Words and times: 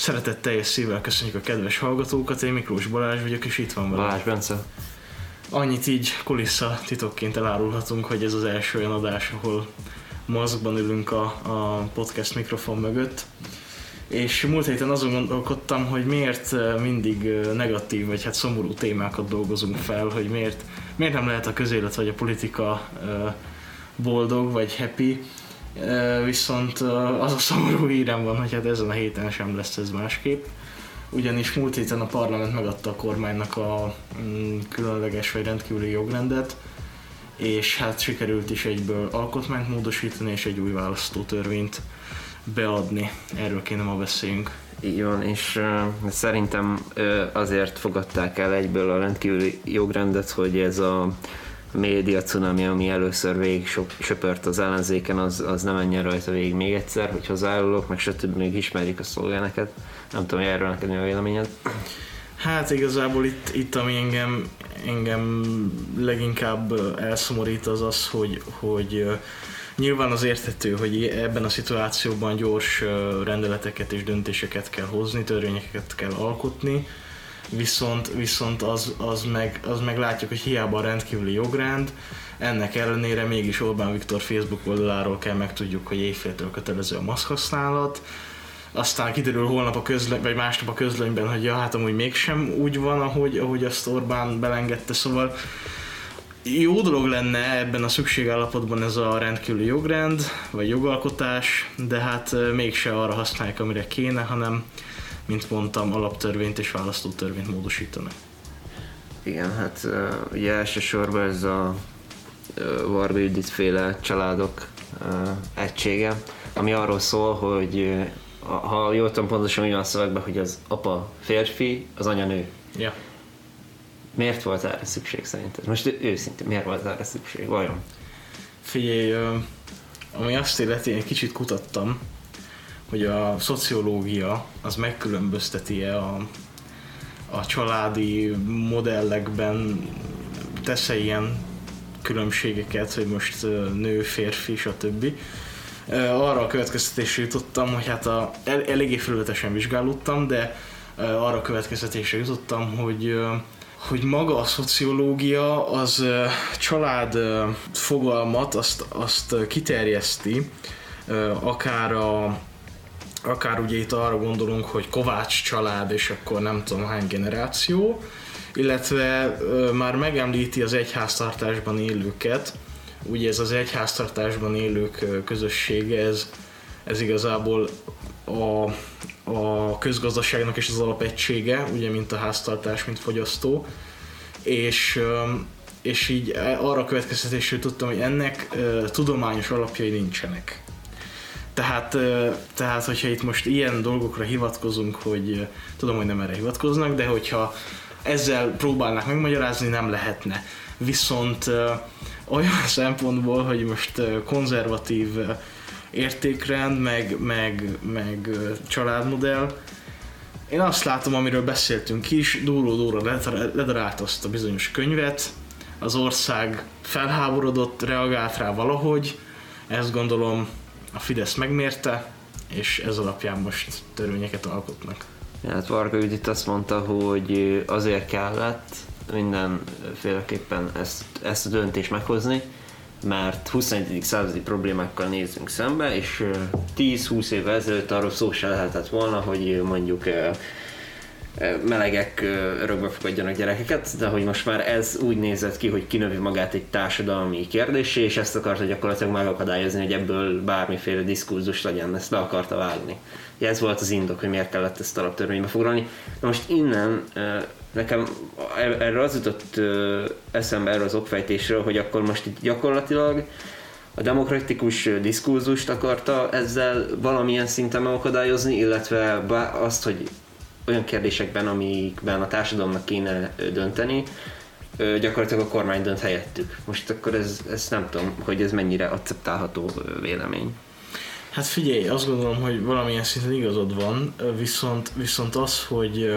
Szeretetteljes 0.00 0.66
szívvel 0.66 1.00
köszönjük 1.00 1.36
a 1.36 1.40
kedves 1.40 1.78
hallgatókat, 1.78 2.42
én 2.42 2.52
Miklós 2.52 2.86
Balázs 2.86 3.20
vagyok, 3.22 3.44
és 3.44 3.58
itt 3.58 3.72
van 3.72 3.90
velem. 3.90 4.06
Balázs 4.06 4.22
Bence. 4.22 4.64
Annyit 5.50 5.86
így 5.86 6.10
kulissza 6.24 6.80
titokként 6.86 7.36
elárulhatunk, 7.36 8.04
hogy 8.04 8.24
ez 8.24 8.34
az 8.34 8.44
első 8.44 8.78
olyan 8.78 8.92
adás, 8.92 9.32
ahol 9.40 9.66
maszkban 10.26 10.76
ülünk 10.76 11.12
a, 11.12 11.22
a 11.42 11.88
podcast 11.94 12.34
mikrofon 12.34 12.78
mögött. 12.78 13.24
És 14.08 14.46
múlt 14.46 14.66
héten 14.66 14.90
azon 14.90 15.10
gondolkodtam, 15.10 15.86
hogy 15.86 16.04
miért 16.04 16.54
mindig 16.80 17.22
negatív, 17.54 18.06
vagy 18.06 18.22
hát 18.22 18.34
szomorú 18.34 18.74
témákat 18.74 19.28
dolgozunk 19.28 19.76
fel, 19.76 20.08
hogy 20.08 20.28
miért, 20.28 20.64
miért 20.96 21.14
nem 21.14 21.26
lehet 21.26 21.46
a 21.46 21.52
közélet 21.52 21.94
vagy 21.94 22.08
a 22.08 22.14
politika 22.14 22.88
boldog 23.96 24.52
vagy 24.52 24.76
happy, 24.76 25.22
viszont 26.24 26.80
az 27.20 27.32
a 27.32 27.38
szomorú 27.38 27.88
hírem 27.88 28.24
van, 28.24 28.36
hogy 28.36 28.52
hát 28.52 28.66
ezen 28.66 28.88
a 28.88 28.92
héten 28.92 29.30
sem 29.30 29.56
lesz 29.56 29.76
ez 29.76 29.90
másképp. 29.90 30.44
Ugyanis 31.10 31.52
múlt 31.52 31.74
héten 31.74 32.00
a 32.00 32.06
parlament 32.06 32.54
megadta 32.54 32.90
a 32.90 32.94
kormánynak 32.94 33.56
a 33.56 33.94
mm, 34.20 34.58
különleges 34.68 35.32
vagy 35.32 35.44
rendkívüli 35.44 35.90
jogrendet, 35.90 36.56
és 37.36 37.76
hát 37.76 38.00
sikerült 38.00 38.50
is 38.50 38.64
egyből 38.64 39.08
alkotmányt 39.12 39.68
módosítani, 39.68 40.30
és 40.30 40.46
egy 40.46 40.58
új 40.58 40.72
választótörvényt 40.72 41.80
beadni. 42.54 43.10
Erről 43.36 43.62
kéne 43.62 43.82
ma 43.82 43.96
beszéljünk. 43.96 44.50
Így 44.80 45.02
van, 45.02 45.22
és 45.22 45.56
uh, 45.56 46.10
szerintem 46.10 46.84
uh, 46.96 47.22
azért 47.32 47.78
fogadták 47.78 48.38
el 48.38 48.54
egyből 48.54 48.90
a 48.90 48.98
rendkívüli 48.98 49.60
jogrendet, 49.64 50.30
hogy 50.30 50.58
ez 50.58 50.78
a 50.78 51.08
média 51.72 52.22
cunami, 52.22 52.66
ami 52.66 52.88
először 52.88 53.38
végig 53.38 53.68
söpört 54.00 54.46
az 54.46 54.58
ellenzéken, 54.58 55.18
az, 55.18 55.40
az 55.40 55.62
nem 55.62 55.74
menjen 55.74 56.02
rajta 56.02 56.30
végig 56.30 56.54
még 56.54 56.74
egyszer, 56.74 57.10
hogy 57.10 57.26
hozzájárulok, 57.26 57.88
meg 57.88 57.98
stb. 57.98 58.36
még 58.36 58.54
ismerik 58.54 58.98
a 58.98 59.02
szolgálneket. 59.02 59.72
Nem 60.12 60.26
tudom, 60.26 60.44
erről 60.44 60.68
neked 60.68 60.88
mi 60.88 60.96
a 60.96 61.02
véleményed? 61.02 61.48
Hát 62.36 62.70
igazából 62.70 63.24
itt, 63.24 63.54
itt 63.54 63.74
ami 63.74 63.96
engem, 63.96 64.50
engem 64.86 65.42
leginkább 65.98 66.72
elszomorít 66.98 67.66
az 67.66 67.82
az, 67.82 68.08
hogy, 68.08 68.42
hogy 68.58 69.18
nyilván 69.76 70.10
az 70.10 70.22
érthető, 70.22 70.76
hogy 70.76 71.04
ebben 71.04 71.44
a 71.44 71.48
szituációban 71.48 72.36
gyors 72.36 72.84
rendeleteket 73.24 73.92
és 73.92 74.04
döntéseket 74.04 74.70
kell 74.70 74.86
hozni, 74.86 75.24
törvényeket 75.24 75.94
kell 75.94 76.10
alkotni, 76.10 76.86
viszont, 77.50 78.12
viszont 78.14 78.62
az, 78.62 78.94
az, 78.96 79.24
meg, 79.24 79.60
az 79.66 79.80
meg 79.80 79.98
látjuk, 79.98 80.30
hogy 80.30 80.40
hiába 80.40 80.78
a 80.78 80.82
rendkívüli 80.82 81.32
jogrend, 81.32 81.92
ennek 82.38 82.74
ellenére 82.74 83.24
mégis 83.24 83.60
Orbán 83.60 83.92
Viktor 83.92 84.20
Facebook 84.20 84.60
oldaláról 84.64 85.18
kell 85.18 85.34
megtudjuk, 85.34 85.86
hogy 85.86 85.98
éjféltől 85.98 86.50
kötelező 86.50 86.96
a 86.96 87.02
maszkhasználat, 87.02 88.02
aztán 88.72 89.12
kiderül 89.12 89.46
holnap 89.46 89.76
a 89.76 89.82
közlöny, 89.82 90.22
vagy 90.22 90.34
másnap 90.34 90.68
a 90.68 90.74
közlönyben, 90.74 91.28
hogy 91.28 91.42
ja, 91.42 91.54
hát 91.54 91.74
amúgy 91.74 91.94
mégsem 91.94 92.54
úgy 92.58 92.78
van, 92.78 93.00
ahogy, 93.00 93.38
ahogy 93.38 93.64
azt 93.64 93.86
Orbán 93.86 94.40
belengedte, 94.40 94.92
szóval 94.92 95.36
jó 96.42 96.80
dolog 96.80 97.06
lenne 97.06 97.58
ebben 97.58 97.84
a 97.84 97.88
szükségállapotban 97.88 98.82
ez 98.82 98.96
a 98.96 99.18
rendkívüli 99.18 99.64
jogrend, 99.64 100.22
vagy 100.50 100.68
jogalkotás, 100.68 101.70
de 101.76 101.98
hát 101.98 102.34
mégse 102.54 103.00
arra 103.00 103.14
használják, 103.14 103.60
amire 103.60 103.86
kéne, 103.86 104.22
hanem 104.22 104.64
mint 105.30 105.50
mondtam, 105.50 105.92
alaptörvényt 105.92 106.58
és 106.58 106.70
választótörvényt 106.70 107.50
módosítanak. 107.50 108.12
Igen, 109.22 109.54
hát 109.56 109.86
ugye 110.32 110.52
elsősorban 110.52 111.28
ez 111.28 111.42
a 111.42 111.74
Varga 112.86 113.18
Judit 113.18 113.48
féle 113.48 113.98
családok 114.00 114.66
egysége, 115.54 116.22
ami 116.52 116.72
arról 116.72 116.98
szól, 116.98 117.34
hogy 117.34 117.94
ha 118.40 118.92
jól 118.92 119.10
tudom 119.10 119.28
pontosan 119.28 119.64
úgy 119.64 119.72
van 119.72 119.84
szövegben, 119.84 120.22
hogy 120.22 120.38
az 120.38 120.58
apa 120.68 121.10
férfi, 121.20 121.86
az 121.96 122.06
anya 122.06 122.26
nő. 122.26 122.48
Ja. 122.76 122.94
Miért 124.14 124.42
volt 124.42 124.64
erre 124.64 124.84
szükség 124.84 125.24
szerinted? 125.24 125.66
Most 125.66 125.96
őszintén, 126.00 126.46
miért 126.46 126.64
volt 126.64 126.84
erre 126.84 127.04
szükség? 127.04 127.46
Vajon? 127.46 127.80
Figyelj, 128.60 129.14
ami 130.12 130.36
azt 130.36 130.60
illeti, 130.60 130.90
én 130.90 131.04
kicsit 131.04 131.32
kutattam, 131.32 131.98
hogy 132.90 133.04
a 133.04 133.36
szociológia 133.38 134.44
az 134.60 134.76
megkülönbözteti-e 134.76 135.96
a, 135.96 136.26
a 137.30 137.46
családi 137.46 138.26
modellekben 138.46 139.88
tesz-e 140.64 140.96
ilyen 140.98 141.44
különbségeket, 142.02 142.94
hogy 142.94 143.06
most 143.06 143.42
nő, 143.74 144.02
férfi, 144.02 144.56
stb. 144.56 145.06
Arra 145.92 146.40
a 146.40 146.46
következtetésre 146.46 147.22
jutottam, 147.22 147.74
hogy 147.74 147.86
hát 147.86 148.06
a, 148.06 148.30
el, 148.44 148.64
eléggé 148.64 148.96
felületesen 148.96 149.52
vizsgálódtam, 149.52 150.26
de 150.26 150.56
arra 150.96 151.36
a 151.36 151.42
következtetésre 151.42 152.18
jutottam, 152.18 152.76
hogy 152.76 153.14
hogy 153.88 154.02
maga 154.02 154.36
a 154.36 154.44
szociológia 154.44 155.70
az 155.70 156.04
család 156.58 157.18
fogalmat 157.72 158.54
azt, 158.54 158.84
azt 158.88 159.46
kiterjeszti 159.46 160.50
akár 161.40 161.92
a 161.92 162.38
akár 163.22 163.60
ugye 163.60 163.76
itt 163.76 163.92
arra 163.92 164.18
gondolunk, 164.18 164.64
hogy 164.64 164.88
Kovács 164.88 165.42
család, 165.42 165.90
és 165.90 166.10
akkor 166.10 166.40
nem 166.40 166.64
tudom 166.64 166.86
hány 166.86 167.06
generáció, 167.06 168.02
illetve 168.54 169.38
már 169.72 169.96
megemlíti 169.96 170.62
az 170.62 170.72
egyháztartásban 170.72 171.78
élőket, 171.78 172.52
ugye 173.02 173.28
ez 173.28 173.38
az 173.38 173.52
egyháztartásban 173.52 174.54
élők 174.54 175.24
közössége, 175.24 176.00
ez, 176.00 176.30
ez 176.84 177.00
igazából 177.00 177.68
a, 178.24 178.64
a 179.30 179.78
közgazdaságnak 179.78 180.56
is 180.56 180.68
az 180.68 180.78
alapegysége, 180.78 181.64
ugye 181.72 181.90
mint 181.90 182.12
a 182.12 182.16
háztartás, 182.16 182.84
mint 182.84 182.98
fogyasztó, 182.98 183.66
és, 184.42 185.00
és 185.82 186.08
így 186.08 186.30
arra 186.60 186.84
következtetésről 186.84 187.60
tudtam, 187.60 187.88
hogy 187.88 188.00
ennek 188.00 188.48
tudományos 188.90 189.50
alapjai 189.50 189.90
nincsenek. 189.90 190.62
Tehát, 191.60 191.96
tehát, 192.54 192.84
hogyha 192.84 193.08
itt 193.08 193.22
most 193.22 193.46
ilyen 193.46 193.82
dolgokra 193.82 194.24
hivatkozunk, 194.24 194.94
hogy 194.94 195.46
tudom, 195.76 195.96
hogy 195.96 196.06
nem 196.06 196.20
erre 196.20 196.34
hivatkoznak, 196.34 196.94
de 196.94 197.06
hogyha 197.06 197.54
ezzel 198.02 198.48
próbálnak 198.48 199.06
megmagyarázni, 199.06 199.68
nem 199.68 199.90
lehetne. 199.90 200.44
Viszont 200.76 201.50
olyan 202.24 202.64
szempontból, 202.78 203.42
hogy 203.42 203.64
most 203.64 204.02
konzervatív 204.24 205.08
értékrend, 205.90 206.80
meg, 206.80 207.16
meg, 207.18 207.78
meg 207.92 208.28
családmodell, 208.68 209.52
én 210.48 210.60
azt 210.60 210.84
látom, 210.84 211.14
amiről 211.14 211.44
beszéltünk 211.44 212.10
is, 212.10 212.40
duró-duró 212.44 212.98
ledarált 213.54 214.00
azt 214.00 214.24
a 214.24 214.28
bizonyos 214.28 214.70
könyvet, 214.70 215.32
az 215.78 215.94
ország 215.94 216.64
felháborodott, 216.80 217.82
reagált 217.82 218.36
rá 218.36 218.54
valahogy, 218.54 219.18
ezt 219.66 219.92
gondolom 219.92 220.48
a 220.92 220.98
Fidesz 220.98 221.34
megmérte, 221.34 222.10
és 222.48 222.78
ez 222.78 222.98
alapján 222.98 223.38
most 223.38 223.82
törvényeket 223.94 224.46
alkotnak. 224.46 225.04
Ja, 225.44 225.50
hát 225.50 225.66
Varga 225.66 225.96
Judit 225.96 226.26
azt 226.26 226.46
mondta, 226.46 226.78
hogy 226.78 227.62
azért 227.66 228.06
kellett 228.06 228.74
mindenféleképpen 229.12 230.70
ezt, 230.80 231.04
ezt 231.22 231.46
a 231.46 231.48
döntést 231.48 231.90
meghozni, 231.90 232.42
mert 233.04 233.48
21. 233.48 234.02
századi 234.02 234.40
problémákkal 234.40 235.06
nézünk 235.06 235.48
szembe, 235.48 235.94
és 235.96 236.24
10-20 236.76 237.30
évvel 237.30 237.54
ezelőtt 237.54 237.90
arról 237.90 238.10
szó 238.10 238.32
se 238.32 238.48
lehetett 238.48 238.88
volna, 238.88 239.20
hogy 239.20 239.62
mondjuk 239.64 240.04
melegek 241.68 242.20
örökbe 242.60 242.88
fogadjanak 242.88 243.36
gyerekeket, 243.36 243.88
de 243.98 244.06
hogy 244.06 244.24
most 244.24 244.46
már 244.46 244.68
ez 244.68 244.98
úgy 245.02 245.16
nézett 245.16 245.56
ki, 245.56 245.68
hogy 245.68 245.86
kinövi 245.86 246.16
magát 246.16 246.54
egy 246.54 246.64
társadalmi 246.64 247.46
kérdésé, 247.46 248.02
és 248.02 248.16
ezt 248.16 248.36
akarta 248.36 248.64
gyakorlatilag 248.64 249.12
megakadályozni, 249.12 249.82
hogy 249.82 249.92
ebből 249.92 250.44
bármiféle 250.44 251.02
diskurzus 251.02 251.62
legyen, 251.62 251.96
ezt 251.96 252.10
be 252.10 252.18
akarta 252.18 252.56
vágni. 252.56 252.96
Ez 253.38 253.60
volt 253.60 253.80
az 253.80 253.90
indok, 253.90 254.20
hogy 254.20 254.28
miért 254.28 254.50
kellett 254.50 254.80
ezt 254.80 254.98
alaptörvénybe 254.98 255.48
foglalni. 255.48 255.88
Na 256.20 256.26
most 256.26 256.48
innen 256.48 257.04
nekem 257.72 258.06
erről 258.78 259.02
az 259.02 259.14
jutott 259.14 259.60
eszembe 260.30 260.70
erről 260.70 260.84
az 260.84 260.94
okfejtésről, 260.94 261.62
hogy 261.62 261.76
akkor 261.76 262.02
most 262.02 262.26
itt 262.26 262.40
gyakorlatilag 262.40 263.24
a 263.94 264.02
demokratikus 264.02 264.88
diskurzust 265.00 265.68
akarta 265.68 266.28
ezzel 266.32 266.86
valamilyen 266.96 267.46
szinten 267.46 267.82
megakadályozni, 267.82 268.56
illetve 268.56 269.22
azt, 269.60 269.84
hogy 269.84 270.08
olyan 270.70 270.84
kérdésekben, 270.84 271.46
amikben 271.46 272.22
a 272.22 272.28
társadalomnak 272.28 272.84
kéne 272.84 273.34
dönteni, 273.52 274.02
gyakorlatilag 275.00 275.46
a 275.46 275.48
kormány 275.48 275.82
dönt 275.82 276.00
helyettük. 276.00 276.56
Most 276.64 276.90
akkor 276.90 277.14
ez, 277.14 277.40
ez 277.50 277.68
nem 277.68 277.88
tudom, 277.90 278.14
hogy 278.24 278.42
ez 278.42 278.52
mennyire 278.52 278.86
akceptálható 278.86 279.70
vélemény. 280.00 280.54
Hát 281.30 281.46
figyelj, 281.46 281.88
azt 281.88 282.06
gondolom, 282.06 282.40
hogy 282.40 282.64
valamilyen 282.64 283.04
szinten 283.04 283.32
igazad 283.32 283.74
van, 283.74 284.14
viszont, 284.38 284.92
viszont 284.94 285.36
az, 285.36 285.64
hogy 285.64 286.16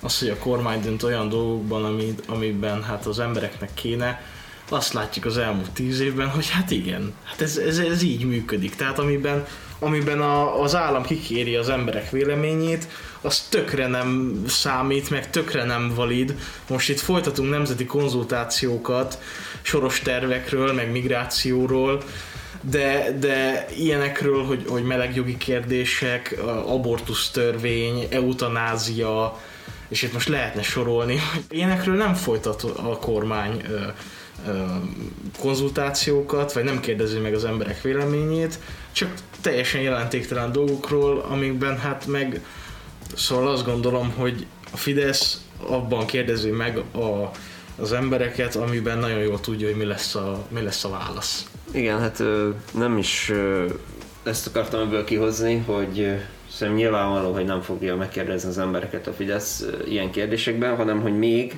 az, 0.00 0.18
hogy 0.18 0.28
a 0.28 0.36
kormány 0.36 0.80
dönt 0.80 1.02
olyan 1.02 1.28
dolgokban, 1.28 1.84
amit, 1.84 2.22
amiben 2.26 2.82
hát 2.82 3.06
az 3.06 3.18
embereknek 3.18 3.70
kéne, 3.74 4.22
azt 4.68 4.92
látjuk 4.92 5.24
az 5.24 5.38
elmúlt 5.38 5.70
tíz 5.70 6.00
évben, 6.00 6.28
hogy 6.28 6.50
hát 6.50 6.70
igen, 6.70 7.14
hát 7.24 7.40
ez, 7.40 7.56
ez, 7.56 7.78
ez 7.78 8.02
így 8.02 8.24
működik. 8.24 8.74
Tehát 8.74 8.98
amiben 8.98 9.46
amiben 9.78 10.20
a, 10.20 10.62
az 10.62 10.74
állam 10.74 11.02
kikéri 11.02 11.54
az 11.54 11.68
emberek 11.68 12.10
véleményét, 12.10 12.88
az 13.20 13.40
tökre 13.40 13.86
nem 13.86 14.42
számít, 14.48 15.10
meg 15.10 15.30
tökre 15.30 15.64
nem 15.64 15.92
valid. 15.94 16.34
Most 16.68 16.88
itt 16.88 17.00
folytatunk 17.00 17.50
nemzeti 17.50 17.86
konzultációkat 17.86 19.18
soros 19.62 20.00
tervekről, 20.00 20.72
meg 20.72 20.90
migrációról, 20.90 22.02
de, 22.62 23.16
de 23.20 23.66
ilyenekről, 23.76 24.44
hogy, 24.44 24.64
hogy 24.68 24.82
melegjogi 24.84 25.36
kérdések, 25.36 26.40
abortusz 26.66 27.30
törvény, 27.30 28.06
eutanázia, 28.10 29.38
és 29.88 30.02
itt 30.02 30.12
most 30.12 30.28
lehetne 30.28 30.62
sorolni, 30.62 31.18
ilyenekről 31.50 31.96
nem 31.96 32.14
folytat 32.14 32.62
a 32.62 32.98
kormány 32.98 33.64
konzultációkat, 35.38 36.52
vagy 36.52 36.64
nem 36.64 36.80
kérdezi 36.80 37.18
meg 37.18 37.34
az 37.34 37.44
emberek 37.44 37.82
véleményét, 37.82 38.58
csak 38.92 39.14
teljesen 39.40 39.80
jelentéktelen 39.80 40.52
dolgokról, 40.52 41.26
amikben 41.30 41.78
hát 41.78 42.06
meg 42.06 42.44
szóval 43.14 43.48
azt 43.48 43.64
gondolom, 43.64 44.12
hogy 44.16 44.46
a 44.72 44.76
Fidesz 44.76 45.44
abban 45.66 46.06
kérdezi 46.06 46.50
meg 46.50 46.78
a, 46.78 47.30
az 47.76 47.92
embereket, 47.92 48.56
amiben 48.56 48.98
nagyon 48.98 49.18
jól 49.18 49.40
tudja, 49.40 49.66
hogy 49.68 49.76
mi 49.76 49.84
lesz 49.84 50.14
a, 50.14 50.46
mi 50.48 50.62
lesz 50.62 50.84
a 50.84 50.90
válasz. 50.90 51.50
Igen, 51.72 52.00
hát 52.00 52.22
nem 52.74 52.98
is 52.98 53.32
ezt 54.22 54.46
akartam 54.46 54.80
ebből 54.80 55.04
kihozni, 55.04 55.56
hogy 55.66 56.16
szerintem 56.50 56.82
nyilvánvaló, 56.82 57.32
hogy 57.32 57.44
nem 57.44 57.60
fogja 57.60 57.96
megkérdezni 57.96 58.48
az 58.48 58.58
embereket 58.58 59.06
a 59.06 59.12
Fidesz 59.12 59.66
ilyen 59.88 60.10
kérdésekben, 60.10 60.76
hanem 60.76 61.00
hogy 61.00 61.18
még 61.18 61.56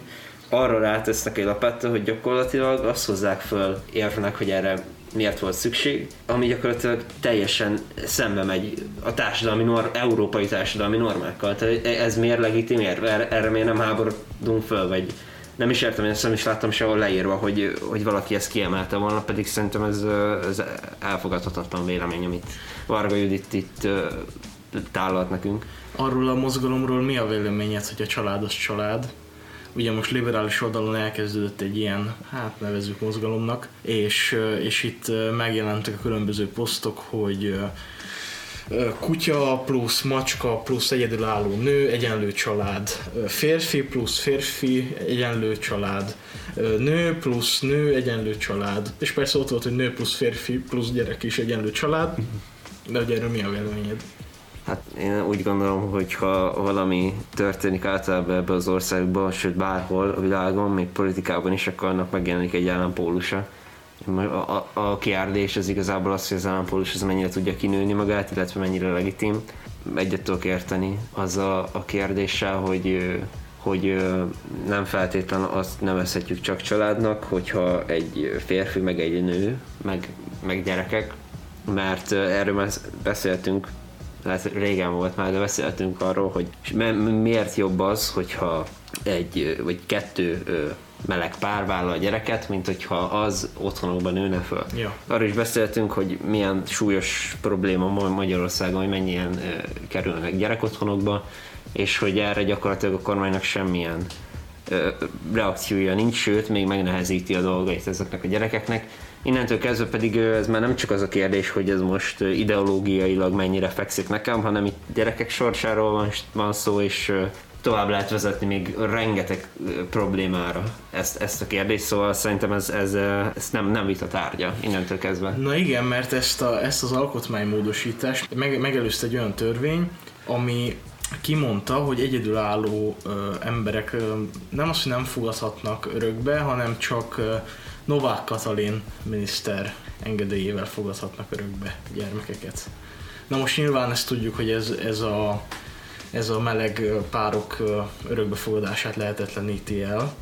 arra 0.50 0.78
rátesznek 0.78 1.38
egy 1.38 1.44
lapáttal, 1.44 1.90
hogy 1.90 2.02
gyakorlatilag 2.02 2.84
azt 2.84 3.06
hozzák 3.06 3.40
föl 3.40 3.82
érvnek, 3.92 4.36
hogy 4.36 4.50
erre 4.50 4.84
miért 5.14 5.38
volt 5.38 5.54
szükség, 5.54 6.06
ami 6.26 6.46
gyakorlatilag 6.46 7.04
teljesen 7.20 7.78
szembe 8.04 8.42
megy 8.42 8.86
a 9.02 9.14
társadalmi 9.14 9.62
nor- 9.62 9.96
európai 9.96 10.46
társadalmi 10.46 10.96
normákkal. 10.96 11.54
Tehát 11.54 11.86
ez 11.86 12.18
miért 12.18 12.38
legitim 12.38 12.80
erre, 12.80 13.28
erre 13.28 13.50
miért 13.50 13.66
nem 13.66 13.78
háborodunk 13.78 14.62
föl, 14.66 14.88
vagy 14.88 15.12
nem 15.56 15.70
is 15.70 15.82
értem, 15.82 16.04
én 16.04 16.10
ezt 16.10 16.22
nem 16.22 16.32
is 16.32 16.44
láttam 16.44 16.70
sehol 16.70 16.98
leírva, 16.98 17.34
hogy, 17.34 17.78
hogy 17.88 18.04
valaki 18.04 18.34
ezt 18.34 18.50
kiemelte 18.50 18.96
volna, 18.96 19.20
pedig 19.20 19.46
szerintem 19.46 19.82
ez, 19.82 20.02
ez 20.48 20.62
elfogadhatatlan 20.98 21.86
vélemény, 21.86 22.24
amit 22.24 22.46
Varga 22.86 23.14
Judit 23.14 23.52
itt 23.52 23.88
tállalt 24.90 25.30
nekünk. 25.30 25.66
Arról 25.96 26.28
a 26.28 26.34
mozgalomról 26.34 27.02
mi 27.02 27.16
a 27.16 27.26
véleményed, 27.26 27.86
hogy 27.86 28.02
a 28.02 28.06
családos 28.06 28.58
család? 28.58 29.12
Ugye 29.72 29.92
most 29.92 30.10
liberális 30.10 30.62
oldalon 30.62 30.96
elkezdődött 30.96 31.60
egy 31.60 31.76
ilyen, 31.76 32.14
hát 32.30 32.60
nevezzük 32.60 33.00
mozgalomnak, 33.00 33.68
és, 33.82 34.36
és 34.62 34.82
itt 34.82 35.12
megjelentek 35.36 35.94
a 35.94 36.02
különböző 36.02 36.48
posztok, 36.48 36.98
hogy 36.98 37.58
kutya 39.00 39.62
plusz 39.66 40.02
macska 40.02 40.56
plusz 40.56 40.90
egyedülálló 40.90 41.54
nő, 41.54 41.88
egyenlő 41.88 42.32
család, 42.32 42.88
férfi 43.26 43.82
plusz 43.82 44.18
férfi, 44.18 44.96
egyenlő 45.06 45.58
család, 45.58 46.16
nő 46.54 47.16
plusz 47.18 47.60
nő, 47.60 47.94
egyenlő 47.94 48.36
család, 48.36 48.92
és 48.98 49.12
persze 49.12 49.38
ott 49.38 49.48
volt, 49.48 49.62
hogy 49.62 49.76
nő 49.76 49.92
plusz 49.92 50.14
férfi 50.14 50.58
plusz 50.58 50.90
gyerek 50.90 51.22
is 51.22 51.38
egyenlő 51.38 51.70
család, 51.70 52.16
de 52.88 52.98
hogy 52.98 53.12
erről 53.12 53.30
mi 53.30 53.42
a 53.42 53.50
véleményed? 53.50 54.02
Hát 54.70 54.82
én 54.98 55.22
úgy 55.22 55.42
gondolom, 55.42 55.90
hogy 55.90 56.14
ha 56.14 56.62
valami 56.62 57.14
történik 57.34 57.84
általában 57.84 58.36
ebben 58.36 58.56
az 58.56 58.68
országban, 58.68 59.30
sőt 59.30 59.56
bárhol 59.56 60.10
a 60.10 60.20
világon, 60.20 60.70
még 60.70 60.86
politikában 60.86 61.52
is, 61.52 61.66
akkor 61.66 61.88
annak 61.88 62.10
megjelenik 62.10 62.52
egy 62.52 62.68
ellenpólusa 62.68 63.48
a, 64.06 64.20
a, 64.20 64.66
a 64.72 64.98
kérdés 64.98 65.56
az 65.56 65.68
igazából 65.68 66.12
az, 66.12 66.28
hogy 66.28 66.36
az 66.36 66.46
állampólus 66.46 66.94
az 66.94 67.02
mennyire 67.02 67.28
tudja 67.28 67.56
kinőni 67.56 67.92
magát, 67.92 68.30
illetve 68.30 68.60
mennyire 68.60 68.92
legitim. 68.92 69.40
Egyet 69.94 70.22
tudok 70.22 70.44
érteni 70.44 70.98
az 71.12 71.36
a, 71.36 71.58
a 71.72 71.84
kérdéssel, 71.84 72.56
hogy 72.56 73.18
hogy 73.56 74.06
nem 74.68 74.84
feltétlenül 74.84 75.46
azt 75.46 75.80
nevezhetjük 75.80 76.40
csak 76.40 76.60
családnak, 76.60 77.24
hogyha 77.24 77.84
egy 77.86 78.42
férfi, 78.46 78.80
meg 78.80 79.00
egy 79.00 79.24
nő, 79.24 79.58
meg, 79.82 80.08
meg 80.46 80.64
gyerekek, 80.64 81.14
mert 81.74 82.12
erről 82.12 82.54
már 82.54 82.68
beszéltünk, 83.02 83.68
lehet 84.24 84.52
régen 84.52 84.92
volt 84.92 85.16
már, 85.16 85.32
de 85.32 85.38
beszéltünk 85.38 86.00
arról, 86.00 86.30
hogy 86.30 86.46
miért 87.22 87.54
jobb 87.54 87.80
az, 87.80 88.10
hogyha 88.10 88.66
egy 89.02 89.60
vagy 89.62 89.80
kettő 89.86 90.42
meleg 91.06 91.34
pár 91.38 91.66
vállal 91.66 91.90
a 91.92 91.96
gyereket, 91.96 92.48
mint 92.48 92.66
hogyha 92.66 92.96
az 92.96 93.48
otthonokban 93.56 94.12
nőne 94.12 94.38
föl. 94.38 94.64
Ja. 94.76 94.92
Arról 95.06 95.28
is 95.28 95.34
beszéltünk, 95.34 95.92
hogy 95.92 96.18
milyen 96.26 96.62
súlyos 96.66 97.36
probléma 97.40 98.08
Magyarországon, 98.08 98.80
hogy 98.80 98.88
mennyien 98.88 99.40
kerülnek 99.88 100.36
gyerekotthonokba, 100.36 101.28
és 101.72 101.98
hogy 101.98 102.18
erre 102.18 102.42
gyakorlatilag 102.42 102.94
a 102.94 103.00
kormánynak 103.00 103.42
semmilyen 103.42 104.06
reakciója 105.32 105.94
nincs, 105.94 106.14
sőt, 106.14 106.48
még 106.48 106.66
megnehezíti 106.66 107.34
a 107.34 107.40
dolgait 107.40 107.86
ezeknek 107.86 108.24
a 108.24 108.28
gyerekeknek. 108.28 108.86
Innentől 109.22 109.58
kezdve 109.58 109.86
pedig 109.86 110.16
ez 110.16 110.46
már 110.46 110.60
nem 110.60 110.76
csak 110.76 110.90
az 110.90 111.02
a 111.02 111.08
kérdés, 111.08 111.50
hogy 111.50 111.70
ez 111.70 111.80
most 111.80 112.20
ideológiailag 112.20 113.32
mennyire 113.32 113.68
fekszik 113.68 114.08
nekem, 114.08 114.42
hanem 114.42 114.64
itt 114.64 114.78
gyerekek 114.94 115.30
sorsáról 115.30 116.10
van, 116.32 116.52
szó, 116.52 116.80
és 116.80 117.12
tovább 117.60 117.88
lehet 117.88 118.10
vezetni 118.10 118.46
még 118.46 118.74
rengeteg 118.78 119.48
problémára 119.90 120.64
ezt, 120.90 121.20
ezt 121.22 121.42
a 121.42 121.46
kérdést, 121.46 121.84
szóval 121.84 122.12
szerintem 122.12 122.52
ez, 122.52 122.70
ez, 122.70 122.94
ez 123.36 123.50
nem, 123.50 123.70
nem 123.70 123.86
vita 123.86 124.08
tárgya 124.08 124.54
innentől 124.60 124.98
kezdve. 124.98 125.30
Na 125.30 125.56
igen, 125.56 125.84
mert 125.84 126.12
ezt, 126.12 126.42
a, 126.42 126.64
ezt 126.64 126.82
az 126.82 126.92
alkotmánymódosítást 126.92 128.34
meg, 128.34 128.60
megelőzte 128.60 129.06
egy 129.06 129.14
olyan 129.14 129.34
törvény, 129.34 129.90
ami 130.26 130.76
kimondta, 131.20 131.74
hogy 131.74 132.00
egyedülálló 132.00 132.96
ö, 133.04 133.34
emberek 133.40 133.92
ö, 133.92 134.22
nem 134.48 134.68
azt, 134.68 134.82
hogy 134.82 134.92
nem 134.92 135.04
fogadhatnak 135.04 135.88
örökbe, 135.94 136.38
hanem 136.38 136.78
csak 136.78 137.18
ö, 137.18 137.34
Novák 137.84 138.24
Katalin 138.24 138.82
miniszter 139.02 139.74
engedélyével 140.02 140.66
fogadhatnak 140.66 141.26
örökbe 141.30 141.78
gyermekeket. 141.94 142.70
Na 143.26 143.36
most 143.36 143.56
nyilván 143.56 143.90
ezt 143.90 144.06
tudjuk, 144.06 144.36
hogy 144.36 144.50
ez, 144.50 144.70
ez 144.70 145.00
a 145.00 145.42
ez 146.10 146.28
a 146.28 146.40
meleg 146.40 146.82
párok 147.10 147.56
örökbefogadását 148.08 148.96
lehetetleníti 148.96 149.82
el. 149.82 150.14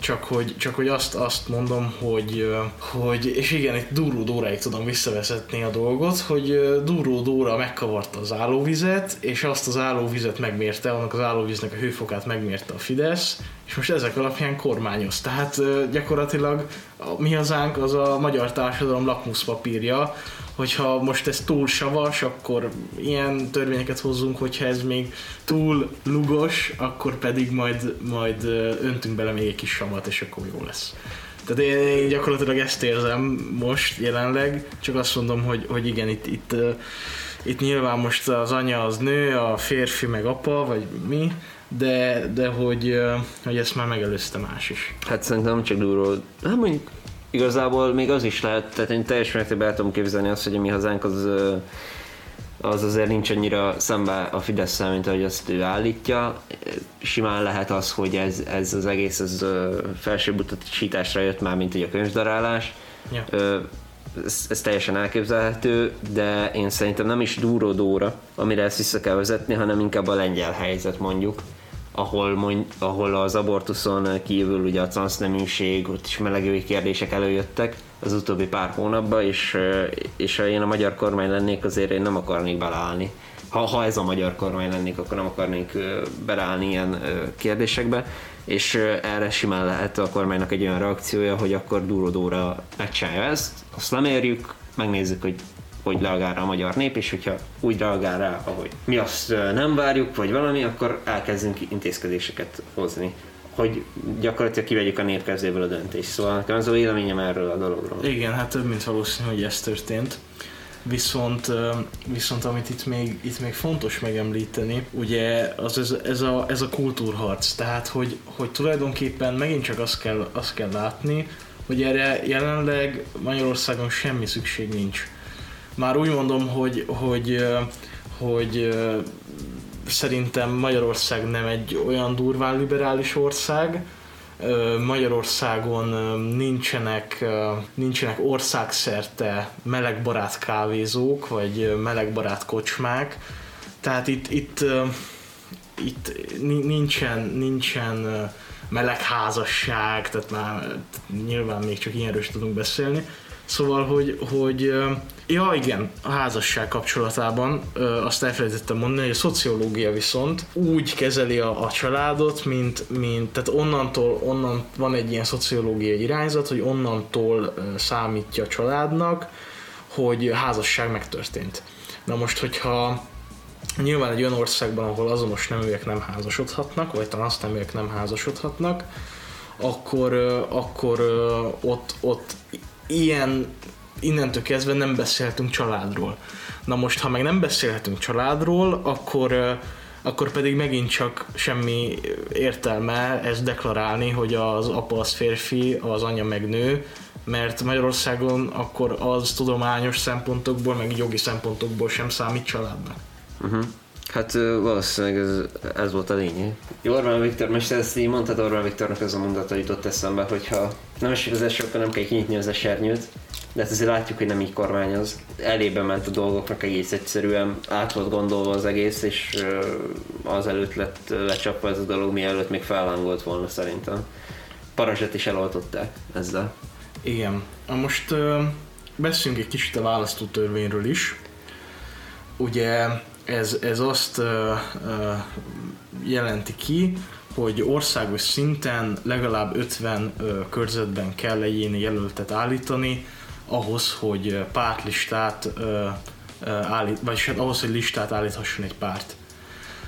Csak 0.00 0.24
hogy, 0.24 0.54
csak 0.56 0.74
hogy 0.74 0.88
azt, 0.88 1.14
azt 1.14 1.48
mondom, 1.48 1.94
hogy, 1.98 2.56
hogy, 2.78 3.26
és 3.26 3.50
igen, 3.50 3.76
itt 3.76 3.90
duró 3.90 4.22
Dóráig 4.22 4.58
tudom 4.58 4.84
visszavezetni 4.84 5.62
a 5.62 5.70
dolgot, 5.70 6.18
hogy 6.18 6.80
duró 6.84 7.20
Dóra 7.20 7.56
megkavarta 7.56 8.20
az 8.20 8.32
állóvizet, 8.32 9.16
és 9.20 9.44
azt 9.44 9.66
az 9.66 9.76
állóvizet 9.76 10.38
megmérte, 10.38 10.90
annak 10.90 11.12
az 11.12 11.20
állóvíznek 11.20 11.72
a 11.72 11.76
hőfokát 11.76 12.26
megmérte 12.26 12.74
a 12.74 12.78
Fidesz, 12.78 13.40
és 13.66 13.74
most 13.74 13.90
ezek 13.90 14.16
alapján 14.16 14.56
kormányoz. 14.56 15.20
Tehát 15.20 15.60
gyakorlatilag 15.90 16.66
a 17.00 17.20
mi 17.20 17.34
hazánk 17.34 17.76
az 17.76 17.94
a 17.94 18.18
magyar 18.18 18.52
társadalom 18.52 19.06
lakmuszpapírja, 19.06 20.14
hogyha 20.54 21.02
most 21.02 21.26
ez 21.26 21.40
túl 21.40 21.66
savas, 21.66 22.22
akkor 22.22 22.68
ilyen 22.96 23.50
törvényeket 23.50 23.98
hozzunk, 23.98 24.38
hogyha 24.38 24.64
ez 24.64 24.82
még 24.82 25.14
túl 25.44 25.90
lugos, 26.04 26.72
akkor 26.76 27.18
pedig 27.18 27.50
majd, 27.50 27.96
majd 28.08 28.44
öntünk 28.82 29.16
bele 29.16 29.32
még 29.32 29.46
egy 29.46 29.54
kis 29.54 29.70
savat, 29.70 30.06
és 30.06 30.22
akkor 30.22 30.46
jó 30.52 30.64
lesz. 30.66 30.94
Tehát 31.44 31.62
én, 31.62 31.78
én 31.78 32.08
gyakorlatilag 32.08 32.58
ezt 32.58 32.82
érzem 32.82 33.20
most 33.58 33.98
jelenleg, 33.98 34.68
csak 34.80 34.94
azt 34.94 35.16
mondom, 35.16 35.42
hogy, 35.42 35.66
hogy 35.68 35.86
igen, 35.86 36.08
itt, 36.08 36.26
itt, 36.26 36.54
itt 37.42 37.60
nyilván 37.60 37.98
most 37.98 38.28
az 38.28 38.52
anya 38.52 38.84
az 38.84 38.98
nő, 38.98 39.36
a 39.36 39.56
férfi 39.56 40.06
meg 40.06 40.26
apa, 40.26 40.64
vagy 40.64 40.86
mi, 41.08 41.32
de, 41.78 42.26
de 42.34 42.48
hogy, 42.48 43.00
hogy 43.44 43.56
ezt 43.56 43.74
már 43.74 43.86
megelőzte 43.86 44.38
más 44.38 44.70
is. 44.70 44.94
Hát 45.08 45.22
szerintem 45.22 45.54
nem 45.54 45.64
csak 45.64 45.78
duró, 45.78 46.14
hát 46.44 46.56
mondjuk 46.56 46.90
igazából 47.30 47.94
még 47.94 48.10
az 48.10 48.24
is 48.24 48.40
lehet, 48.42 48.74
tehát 48.74 48.90
én 48.90 49.04
teljes 49.04 49.32
mértékben 49.32 49.68
el 49.68 49.74
tudom 49.74 49.92
képzelni 49.92 50.28
azt, 50.28 50.44
hogy 50.44 50.54
a 50.54 50.60
mi 50.60 50.68
hazánk 50.68 51.04
az, 51.04 51.28
az 52.60 52.82
azért 52.82 53.08
nincs 53.08 53.30
annyira 53.30 53.74
szembe 53.78 54.22
a 54.22 54.40
fidesz 54.40 54.78
mint 54.78 55.06
ahogy 55.06 55.24
azt 55.24 55.48
ő 55.48 55.62
állítja. 55.62 56.40
Simán 56.98 57.42
lehet 57.42 57.70
az, 57.70 57.92
hogy 57.92 58.16
ez, 58.16 58.42
ez 58.46 58.74
az 58.74 58.86
egész 58.86 59.20
ez 59.20 59.44
felsőbb 60.00 60.40
utasításra 60.40 61.20
jött 61.20 61.40
már, 61.40 61.56
mint 61.56 61.74
egy 61.74 61.82
a 61.82 61.90
könyvdarálás. 61.90 62.74
Ja. 63.12 63.24
Ez, 64.24 64.46
ez, 64.48 64.60
teljesen 64.60 64.96
elképzelhető, 64.96 65.92
de 66.12 66.50
én 66.54 66.70
szerintem 66.70 67.06
nem 67.06 67.20
is 67.20 67.36
Dúró 67.36 67.72
Dóra, 67.72 68.14
amire 68.34 68.62
ezt 68.62 68.76
vissza 68.76 69.00
kell 69.00 69.14
vezetni, 69.14 69.54
hanem 69.54 69.80
inkább 69.80 70.06
a 70.06 70.14
lengyel 70.14 70.52
helyzet 70.52 70.98
mondjuk 70.98 71.42
ahol, 71.92 72.34
mond, 72.34 72.64
ahol 72.78 73.14
az 73.14 73.34
abortuszon 73.34 74.22
kívül 74.22 74.60
ugye 74.60 74.80
a 74.80 74.88
transzneműség, 74.88 75.88
ott 75.88 76.06
is 76.06 76.18
melegői 76.18 76.64
kérdések 76.64 77.12
előjöttek 77.12 77.76
az 77.98 78.12
utóbbi 78.12 78.46
pár 78.46 78.70
hónapban, 78.70 79.22
és, 79.22 79.58
és 80.16 80.36
ha 80.36 80.48
én 80.48 80.60
a 80.60 80.66
magyar 80.66 80.94
kormány 80.94 81.30
lennék, 81.30 81.64
azért 81.64 81.90
én 81.90 82.02
nem 82.02 82.16
akarnék 82.16 82.58
beleállni. 82.58 83.10
Ha, 83.48 83.58
ha 83.58 83.84
ez 83.84 83.96
a 83.96 84.02
magyar 84.02 84.36
kormány 84.36 84.70
lennék, 84.70 84.98
akkor 84.98 85.16
nem 85.16 85.26
akarnék 85.26 85.72
beleállni 86.26 86.68
ilyen 86.68 87.02
kérdésekbe, 87.36 88.06
és 88.44 88.74
erre 89.02 89.30
simán 89.30 89.64
lehet 89.64 89.98
a 89.98 90.08
kormánynak 90.10 90.52
egy 90.52 90.62
olyan 90.62 90.78
reakciója, 90.78 91.36
hogy 91.36 91.54
akkor 91.54 91.86
durodóra 91.86 92.62
megcsinálja 92.76 93.22
ezt, 93.22 93.52
azt 93.76 93.90
lemérjük, 93.90 94.54
megnézzük, 94.74 95.22
hogy 95.22 95.34
hogy 95.82 96.00
reagál 96.00 96.34
rá 96.34 96.40
a 96.40 96.46
magyar 96.46 96.74
nép, 96.74 96.96
és 96.96 97.10
hogyha 97.10 97.34
úgy 97.60 97.78
reagál 97.78 98.18
rá, 98.18 98.42
ahogy 98.44 98.70
mi 98.84 98.96
azt 98.96 99.28
nem 99.28 99.74
várjuk, 99.74 100.16
vagy 100.16 100.32
valami, 100.32 100.64
akkor 100.64 101.00
elkezdünk 101.04 101.60
intézkedéseket 101.70 102.62
hozni 102.74 103.14
hogy 103.54 103.84
gyakorlatilag 104.20 104.68
kivegyük 104.68 104.98
a 104.98 105.02
nép 105.02 105.24
kezéből 105.24 105.62
a 105.62 105.66
döntést. 105.66 106.08
Szóval 106.08 106.36
nekem 106.36 106.56
az 106.56 106.68
a 106.68 106.70
véleményem 106.70 107.18
erről 107.18 107.50
a 107.50 107.56
dologról. 107.56 108.04
Igen, 108.04 108.32
hát 108.32 108.50
több 108.50 108.64
mint 108.64 108.84
valószínű, 108.84 109.28
hogy 109.28 109.42
ez 109.42 109.60
történt. 109.60 110.18
Viszont, 110.82 111.52
viszont 112.06 112.44
amit 112.44 112.70
itt 112.70 112.86
még, 112.86 113.18
itt 113.20 113.40
még 113.40 113.54
fontos 113.54 113.98
megemlíteni, 113.98 114.86
ugye 114.90 115.54
az 115.56 115.78
ez, 115.78 115.96
ez, 116.04 116.20
a, 116.20 116.44
ez 116.48 116.62
a 116.62 116.68
kultúrharc, 116.68 117.52
tehát 117.52 117.88
hogy, 117.88 118.16
hogy 118.24 118.50
tulajdonképpen 118.50 119.34
megint 119.34 119.64
csak 119.64 119.78
azt 119.78 120.00
kell, 120.00 120.28
azt 120.32 120.54
kell 120.54 120.70
látni, 120.72 121.26
hogy 121.66 121.82
erre 121.82 122.26
jelenleg 122.26 123.04
Magyarországon 123.22 123.90
semmi 123.90 124.26
szükség 124.26 124.68
nincs. 124.68 125.08
Már 125.74 125.96
úgy 125.96 126.14
mondom, 126.14 126.48
hogy, 126.48 126.84
hogy, 126.86 127.46
hogy 128.18 128.78
szerintem 129.86 130.50
Magyarország 130.50 131.30
nem 131.30 131.46
egy 131.46 131.82
olyan 131.86 132.14
durván 132.14 132.58
liberális 132.58 133.16
ország, 133.16 133.84
Magyarországon 134.86 135.88
nincsenek, 136.36 137.24
nincsenek 137.74 138.18
országszerte 138.22 139.50
melegbarát 139.62 140.38
kávézók, 140.38 141.28
vagy 141.28 141.76
melegbarát 141.82 142.44
kocsmák, 142.46 143.18
tehát 143.80 144.08
itt, 144.08 144.30
itt, 144.30 144.64
itt 145.84 146.12
nincsen, 146.42 147.20
nincsen 147.20 148.30
melegházasság, 148.68 150.10
tehát 150.10 150.30
már 150.30 150.78
nyilván 151.26 151.62
még 151.62 151.78
csak 151.78 151.94
ilyenről 151.94 152.26
tudunk 152.32 152.54
beszélni, 152.54 153.06
Szóval, 153.50 153.84
hogy, 153.86 154.18
hogy 154.30 154.72
ja 155.26 155.52
igen, 155.54 155.90
a 156.02 156.10
házasság 156.10 156.68
kapcsolatában 156.68 157.62
azt 158.04 158.22
elfelejtettem 158.22 158.76
mondani, 158.76 159.00
hogy 159.00 159.16
a 159.16 159.18
szociológia 159.18 159.92
viszont 159.92 160.46
úgy 160.52 160.94
kezeli 160.94 161.38
a, 161.38 161.64
a 161.64 161.70
családot, 161.70 162.44
mint, 162.44 162.90
mint 162.98 163.32
tehát 163.32 163.48
onnantól, 163.48 164.20
onnan 164.22 164.64
van 164.76 164.94
egy 164.94 165.10
ilyen 165.10 165.24
szociológiai 165.24 166.00
irányzat, 166.00 166.48
hogy 166.48 166.60
onnantól 166.60 167.54
számítja 167.76 168.44
a 168.44 168.48
családnak, 168.48 169.28
hogy 169.86 170.30
házasság 170.34 170.90
megtörtént. 170.90 171.62
Na 172.04 172.16
most, 172.16 172.38
hogyha 172.38 173.04
nyilván 173.76 174.12
egy 174.12 174.20
olyan 174.20 174.38
országban, 174.38 174.88
ahol 174.88 175.08
azonos 175.08 175.48
neműek 175.48 175.86
nem 175.86 176.00
házasodhatnak, 176.00 176.92
vagy 176.92 177.08
talán 177.08 177.26
azt 177.26 177.42
neműek 177.42 177.72
nem 177.72 177.88
házasodhatnak, 177.88 178.84
akkor, 179.56 180.12
akkor 180.48 181.00
ott, 181.60 181.94
ott 182.00 182.34
ilyen 182.90 183.46
innentől 184.00 184.42
kezdve 184.42 184.72
nem 184.72 184.94
beszélhetünk 184.94 185.50
családról. 185.50 186.16
Na 186.64 186.76
most, 186.76 187.00
ha 187.00 187.08
meg 187.08 187.22
nem 187.22 187.40
beszélhetünk 187.40 187.98
családról, 187.98 188.80
akkor 188.84 189.58
akkor 190.02 190.30
pedig 190.30 190.56
megint 190.56 190.90
csak 190.90 191.26
semmi 191.34 191.98
értelme 192.32 193.20
ezt 193.22 193.42
deklarálni, 193.42 194.10
hogy 194.10 194.34
az 194.34 194.68
apa 194.68 194.98
az 194.98 195.12
férfi, 195.12 195.72
az 195.74 196.02
anya 196.02 196.24
meg 196.24 196.48
nő, 196.48 196.86
mert 197.24 197.62
Magyarországon 197.62 198.46
akkor 198.46 198.96
az 199.00 199.32
tudományos 199.32 199.98
szempontokból, 199.98 200.74
meg 200.74 200.96
jogi 200.96 201.16
szempontokból 201.16 201.88
sem 201.88 202.08
számít 202.08 202.44
családnak. 202.44 202.96
Uh-huh. 203.40 203.64
Hát 204.12 204.32
valószínűleg 204.32 205.16
ez, 205.16 205.40
ez 205.76 205.92
volt 205.92 206.10
a 206.10 206.14
lényeg. 206.14 206.54
Orbán 206.84 207.20
Viktor, 207.20 207.48
most 207.48 207.72
ezt 207.72 207.96
így 207.96 208.08
mondtad 208.08 208.38
Orbán 208.38 208.62
Viktornak 208.62 209.00
ez 209.00 209.14
a 209.14 209.18
mondata 209.18 209.54
jutott 209.54 209.84
eszembe, 209.84 210.22
hogyha 210.22 210.72
nem 211.00 211.10
esik 211.10 211.32
az 211.32 211.42
eső, 211.42 211.64
akkor 211.64 211.80
nem 211.80 211.90
kell 211.90 212.04
kinyitni 212.04 212.36
az 212.36 212.48
esernyőt. 212.48 213.08
De 213.52 213.62
hát 213.62 213.70
azért 213.70 213.90
látjuk, 213.90 214.18
hogy 214.18 214.26
nem 214.26 214.40
így 214.40 214.52
kormányoz. 214.52 215.20
Elébe 215.36 215.82
ment 215.82 216.06
a 216.06 216.10
dolgoknak 216.10 216.62
egész 216.62 216.92
egyszerűen, 216.92 217.58
át 217.68 217.92
volt 217.92 218.10
gondolva 218.10 218.50
az 218.50 218.64
egész, 218.64 219.02
és 219.02 219.44
az 220.24 220.46
előtt 220.46 220.74
lett 220.74 220.98
lecsapva 221.08 221.68
ez 221.68 221.78
a 221.78 221.84
dolog, 221.84 222.12
mielőtt 222.12 222.50
még 222.50 222.62
fellángolt 222.62 223.22
volna 223.22 223.48
szerintem. 223.48 224.06
Parazset 224.74 225.14
is 225.14 225.26
eloltották 225.26 225.92
ezzel. 226.14 226.54
Igen. 227.02 227.42
Most 227.68 228.14
beszéljünk 228.96 229.44
egy 229.44 229.50
kicsit 229.50 229.76
a 229.76 229.82
választótörvényről 229.82 230.84
is. 230.84 231.20
Ugye 232.36 232.86
ez, 233.24 233.56
ez 233.60 233.78
azt 233.78 234.18
uh, 234.18 234.26
uh, 234.26 235.16
jelenti 236.04 236.54
ki, 236.54 236.96
hogy 237.34 237.62
országos 237.62 238.20
szinten 238.20 238.98
legalább 239.02 239.56
50 239.56 240.12
uh, 240.20 240.48
körzetben 240.48 241.14
kell 241.14 241.42
egyéni 241.42 241.80
jelöltet 241.80 242.30
állítani, 242.30 243.06
ahhoz, 243.46 243.96
hogy 243.98 244.44
pártlistát 244.52 245.48
uh, 245.56 245.88
állít, 246.70 246.98
vagyis 247.02 247.26
hát 247.26 247.38
ahhoz, 247.38 247.60
hogy 247.60 247.70
listát 247.70 248.12
állíthasson 248.12 248.64
egy 248.64 248.74
párt. 248.74 249.14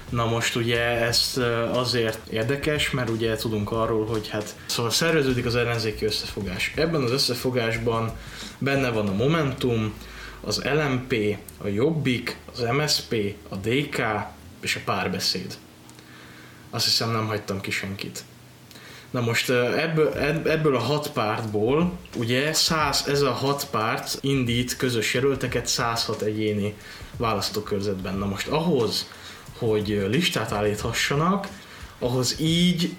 Na 0.08 0.26
most 0.26 0.56
ugye 0.56 0.80
ez 0.80 1.40
azért 1.72 2.18
érdekes, 2.30 2.90
mert 2.90 3.08
ugye 3.10 3.36
tudunk 3.36 3.70
arról, 3.70 4.06
hogy 4.06 4.28
hát 4.28 4.56
szóval 4.66 4.90
szerveződik 4.90 5.46
az 5.46 5.56
ellenzéki 5.56 6.04
összefogás. 6.04 6.72
Ebben 6.76 7.02
az 7.02 7.10
összefogásban 7.10 8.12
benne 8.58 8.90
van 8.90 9.08
a 9.08 9.12
Momentum, 9.12 9.94
az 10.44 10.62
LMP, 10.64 11.38
a 11.58 11.66
Jobbik, 11.66 12.36
az 12.52 12.60
MSP, 12.60 13.34
a 13.48 13.56
DK 13.56 14.02
és 14.60 14.76
a 14.76 14.80
párbeszéd. 14.84 15.54
Azt 16.70 16.84
hiszem 16.84 17.10
nem 17.10 17.26
hagytam 17.26 17.60
ki 17.60 17.70
senkit. 17.70 18.24
Na 19.10 19.20
most 19.20 19.50
ebből, 19.50 20.12
ebből 20.44 20.76
a 20.76 20.78
hat 20.78 21.10
pártból, 21.10 21.98
ugye 22.16 22.52
100, 22.52 23.04
ez 23.06 23.20
a 23.20 23.30
hat 23.30 23.66
párt 23.70 24.18
indít 24.20 24.76
közös 24.76 25.14
jelölteket 25.14 25.66
106 25.66 26.22
egyéni 26.22 26.74
választókörzetben. 27.16 28.14
Na 28.14 28.26
most 28.26 28.48
ahhoz, 28.48 29.10
hogy 29.58 30.06
listát 30.08 30.52
állíthassanak, 30.52 31.48
ahhoz 31.98 32.40
így 32.40 32.94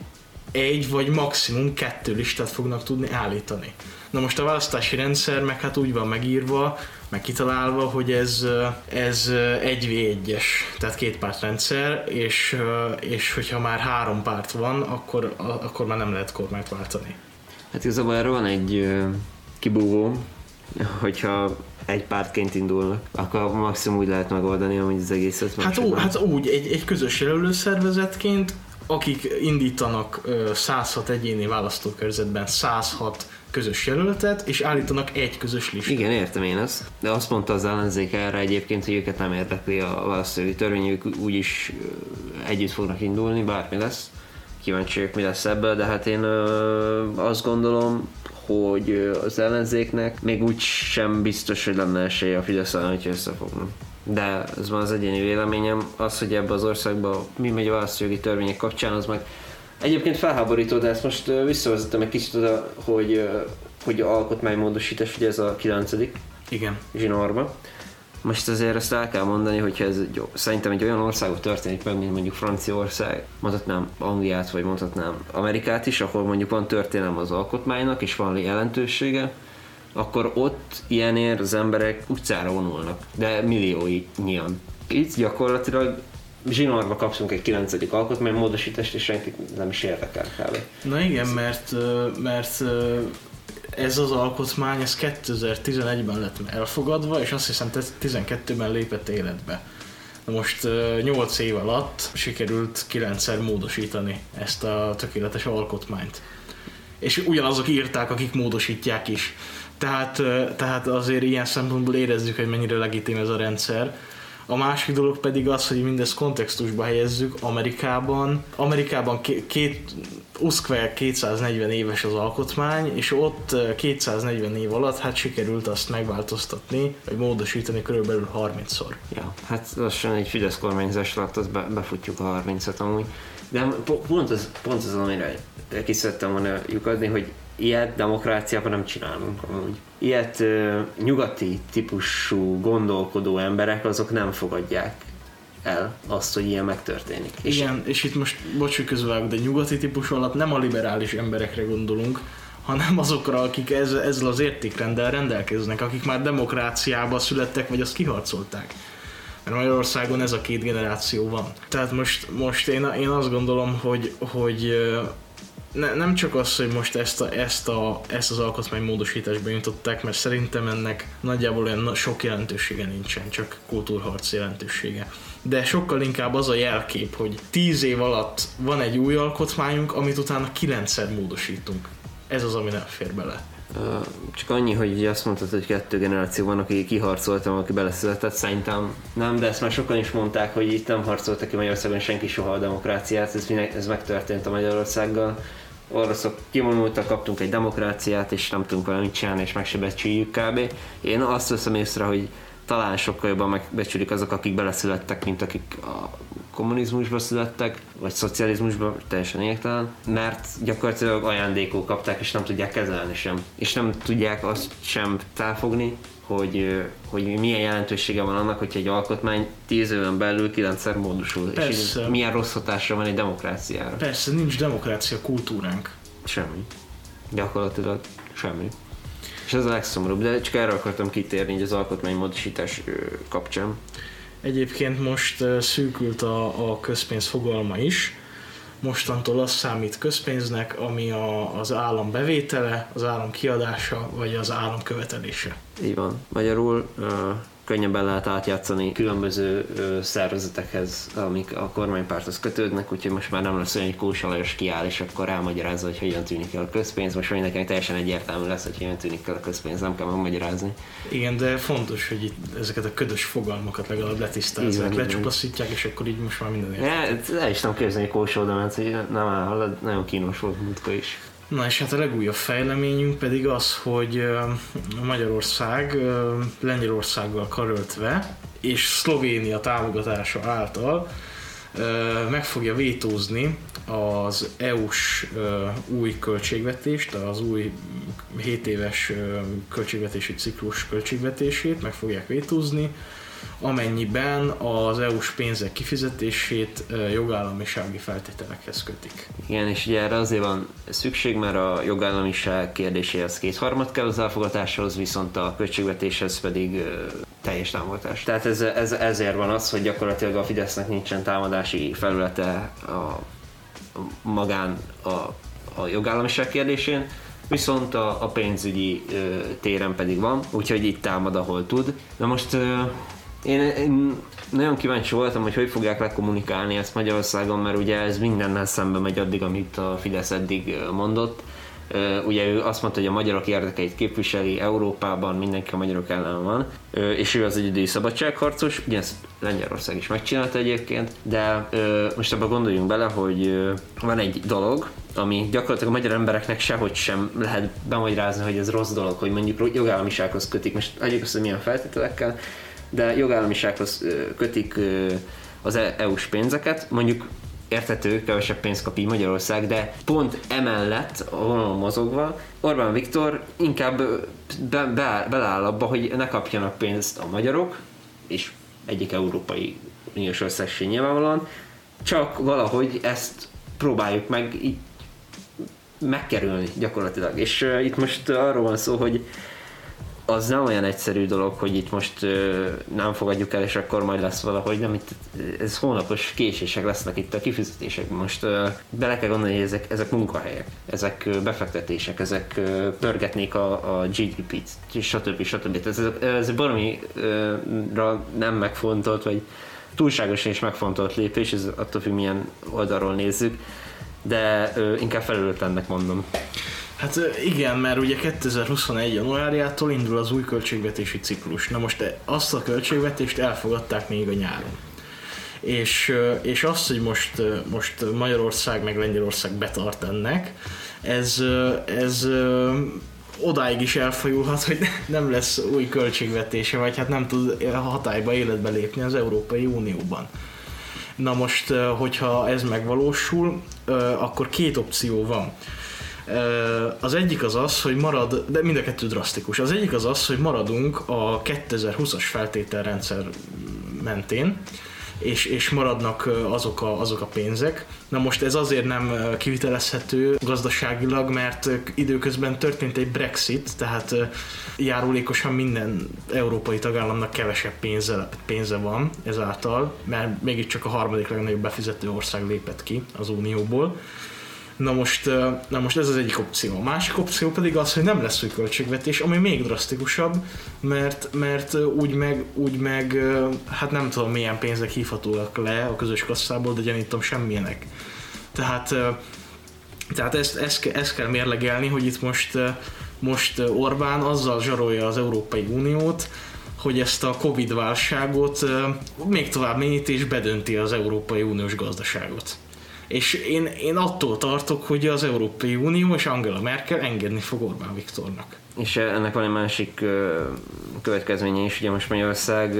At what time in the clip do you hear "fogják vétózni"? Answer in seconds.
291.93-292.89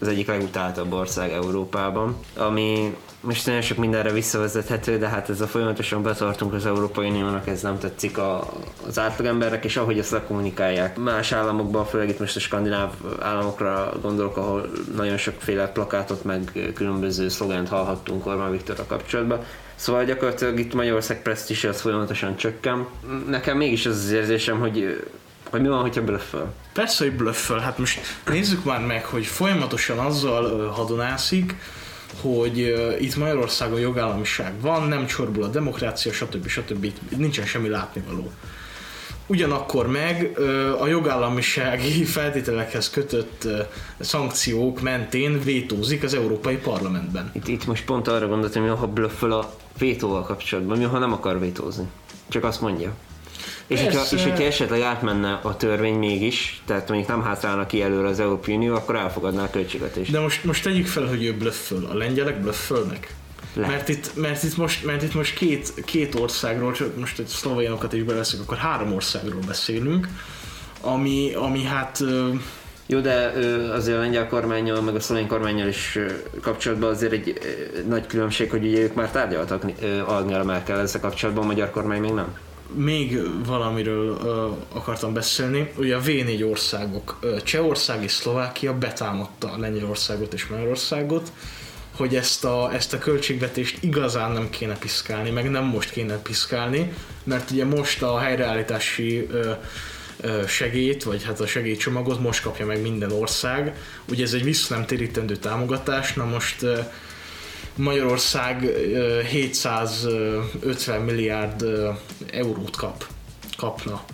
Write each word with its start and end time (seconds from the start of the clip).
az 0.00 0.08
egyik 0.08 0.26
legutáltabb 0.26 0.92
ország 0.92 1.30
Európában, 1.32 2.16
ami 2.36 2.96
most 3.20 3.46
nagyon 3.46 3.60
sok 3.60 3.76
mindenre 3.76 4.12
visszavezethető, 4.12 4.98
de 4.98 5.08
hát 5.08 5.28
ez 5.28 5.40
a 5.40 5.46
folyamatosan 5.46 6.02
betartunk 6.02 6.52
az 6.52 6.66
Európai 6.66 7.08
Uniónak, 7.08 7.46
ez 7.46 7.62
nem 7.62 7.78
tetszik 7.78 8.18
a, 8.18 8.52
az 8.86 8.98
átlagembernek, 8.98 9.64
és 9.64 9.76
ahogy 9.76 9.98
ezt 9.98 10.20
kommunikálják. 10.26 10.98
Más 10.98 11.32
államokban, 11.32 11.84
főleg 11.86 12.08
itt 12.08 12.18
most 12.18 12.36
a 12.36 12.40
skandináv 12.40 12.92
államokra 13.20 13.92
gondolok, 14.02 14.36
ahol 14.36 14.70
nagyon 14.96 15.16
sokféle 15.16 15.68
plakátot 15.68 16.24
meg 16.24 16.70
különböző 16.74 17.28
szlogent 17.28 17.68
hallhattunk 17.68 18.26
Orbán 18.26 18.50
Viktorra 18.50 18.86
kapcsolatban, 18.86 19.44
Szóval 19.74 20.04
gyakorlatilag 20.04 20.58
itt 20.58 20.74
Magyarország 20.74 21.22
presztízse 21.22 21.68
az 21.68 21.80
folyamatosan 21.80 22.36
csökken. 22.36 22.86
Nekem 23.28 23.56
mégis 23.56 23.86
az 23.86 23.96
az 23.96 24.10
érzésem, 24.10 24.58
hogy 24.58 25.04
hogy 25.50 25.60
mi 25.60 25.68
van, 25.68 25.80
hogyha 25.80 26.04
blöfföl? 26.04 26.52
Persze, 26.72 27.04
hogy 27.04 27.16
blöfföl. 27.16 27.58
Hát 27.58 27.78
most 27.78 28.00
nézzük 28.26 28.64
már 28.64 28.86
meg, 28.86 29.04
hogy 29.04 29.26
folyamatosan 29.26 29.98
azzal 29.98 30.68
hadonászik, 30.68 31.54
hogy 32.20 32.58
itt 33.00 33.16
Magyarországon 33.16 33.80
jogállamiság 33.80 34.60
van, 34.60 34.88
nem 34.88 35.06
csorbul 35.06 35.42
a 35.42 35.48
demokrácia, 35.48 36.12
stb. 36.12 36.46
stb. 36.46 36.84
Itt 36.84 37.16
nincsen 37.16 37.46
semmi 37.46 37.68
látnivaló. 37.68 38.32
Ugyanakkor 39.26 39.86
meg 39.86 40.38
a 40.80 40.86
jogállamisági 40.86 42.04
feltételekhez 42.16 42.90
kötött 42.90 43.46
szankciók 43.98 44.80
mentén 44.80 45.40
vétózik 45.40 46.02
az 46.02 46.14
Európai 46.14 46.56
Parlamentben. 46.56 47.30
Itt, 47.34 47.48
itt 47.48 47.66
most 47.66 47.84
pont 47.84 48.08
arra 48.08 48.28
gondoltam, 48.28 48.68
hogy 48.68 48.78
ha 48.78 48.86
blöfföl 48.86 49.32
a 49.32 49.54
vétóval 49.78 50.22
kapcsolatban, 50.22 50.78
mi 50.78 50.84
ha 50.84 50.98
nem 50.98 51.12
akar 51.12 51.40
vétózni. 51.40 51.88
Csak 52.28 52.44
azt 52.44 52.60
mondja. 52.60 52.94
És 53.70 53.82
hogyha, 53.82 54.02
és 54.16 54.22
hogyha 54.22 54.44
esetleg 54.44 54.80
átmenne 54.80 55.32
a 55.42 55.56
törvény 55.56 55.94
mégis, 55.94 56.62
tehát 56.66 56.88
mondjuk 56.88 57.08
nem 57.08 57.22
hátrálna 57.22 57.66
ki 57.66 57.82
előre 57.82 58.08
az 58.08 58.20
Európai 58.20 58.54
Unió, 58.54 58.74
akkor 58.74 58.96
elfogadná 58.96 59.42
a 59.42 59.50
költségvetést. 59.50 60.10
De 60.10 60.20
most, 60.20 60.44
most 60.44 60.62
tegyük 60.62 60.86
fel, 60.86 61.06
hogy 61.06 61.24
ő 61.24 61.36
blöfföl. 61.36 61.88
A 61.90 61.94
lengyelek 61.94 62.40
blöffölnek? 62.40 63.14
Mert 63.54 63.88
itt, 63.88 64.16
mert 64.16 64.42
itt 64.42 64.56
most, 64.56 64.84
mert 64.84 65.02
itt 65.02 65.14
most 65.14 65.34
két, 65.34 65.72
két 65.84 66.14
országról, 66.14 66.72
csak 66.72 66.96
most 66.96 67.18
egy 67.18 67.26
szlovénokat 67.26 67.92
is 67.92 68.02
beleszünk, 68.02 68.42
akkor 68.42 68.56
három 68.56 68.92
országról 68.92 69.42
beszélünk, 69.46 70.08
ami, 70.80 71.32
ami 71.34 71.62
hát 71.62 72.04
jó, 72.86 73.00
de 73.00 73.32
azért 73.72 73.96
a 73.96 74.00
lengyel 74.00 74.28
kormányjal, 74.28 74.80
meg 74.80 74.94
a 74.94 75.00
szlovén 75.00 75.26
kormányjal 75.26 75.68
is 75.68 75.98
kapcsolatban 76.42 76.90
azért 76.90 77.12
egy 77.12 77.38
nagy 77.88 78.06
különbség, 78.06 78.50
hogy 78.50 78.66
ugye 78.66 78.78
ők 78.78 78.94
már 78.94 79.10
tárgyaltak 79.10 79.64
Angela 80.06 80.44
Merkel 80.44 80.80
ezzel 80.80 81.00
kapcsolatban, 81.00 81.44
a 81.44 81.46
magyar 81.46 81.70
kormány 81.70 82.00
még 82.00 82.12
nem 82.12 82.34
még 82.74 83.20
valamiről 83.46 84.10
uh, 84.10 84.78
akartam 84.78 85.12
beszélni. 85.12 85.72
Ugye 85.76 85.96
a 85.96 86.00
V4 86.00 86.50
országok, 86.50 87.18
Csehország 87.44 88.02
és 88.02 88.12
Szlovákia 88.12 88.78
betámadta 88.78 89.56
Lengyelországot 89.58 90.32
és 90.32 90.46
Magyarországot, 90.46 91.32
hogy 91.96 92.16
ezt 92.16 92.44
a, 92.44 92.74
ezt 92.74 92.92
a 92.92 92.98
költségvetést 92.98 93.82
igazán 93.82 94.32
nem 94.32 94.50
kéne 94.50 94.78
piszkálni, 94.78 95.30
meg 95.30 95.50
nem 95.50 95.64
most 95.64 95.90
kéne 95.90 96.16
piszkálni, 96.16 96.92
mert 97.24 97.50
ugye 97.50 97.64
most 97.64 98.02
a 98.02 98.18
helyreállítási 98.18 99.28
uh, 99.32 99.56
segít, 100.46 101.02
vagy 101.02 101.24
hát 101.24 101.40
a 101.40 101.46
segélycsomagot 101.46 102.20
most 102.20 102.42
kapja 102.42 102.66
meg 102.66 102.80
minden 102.80 103.12
ország. 103.12 103.74
Ugye 104.08 104.24
ez 104.24 104.32
egy 104.32 104.44
vissza 104.44 104.74
nem 104.74 104.86
térítendő 104.86 105.36
támogatás, 105.36 106.14
na 106.14 106.24
most 106.24 106.66
Magyarország 107.76 108.60
750 109.30 111.00
milliárd 111.00 111.64
eurót 112.32 112.76
kap, 112.76 113.06
kapna 113.56 114.04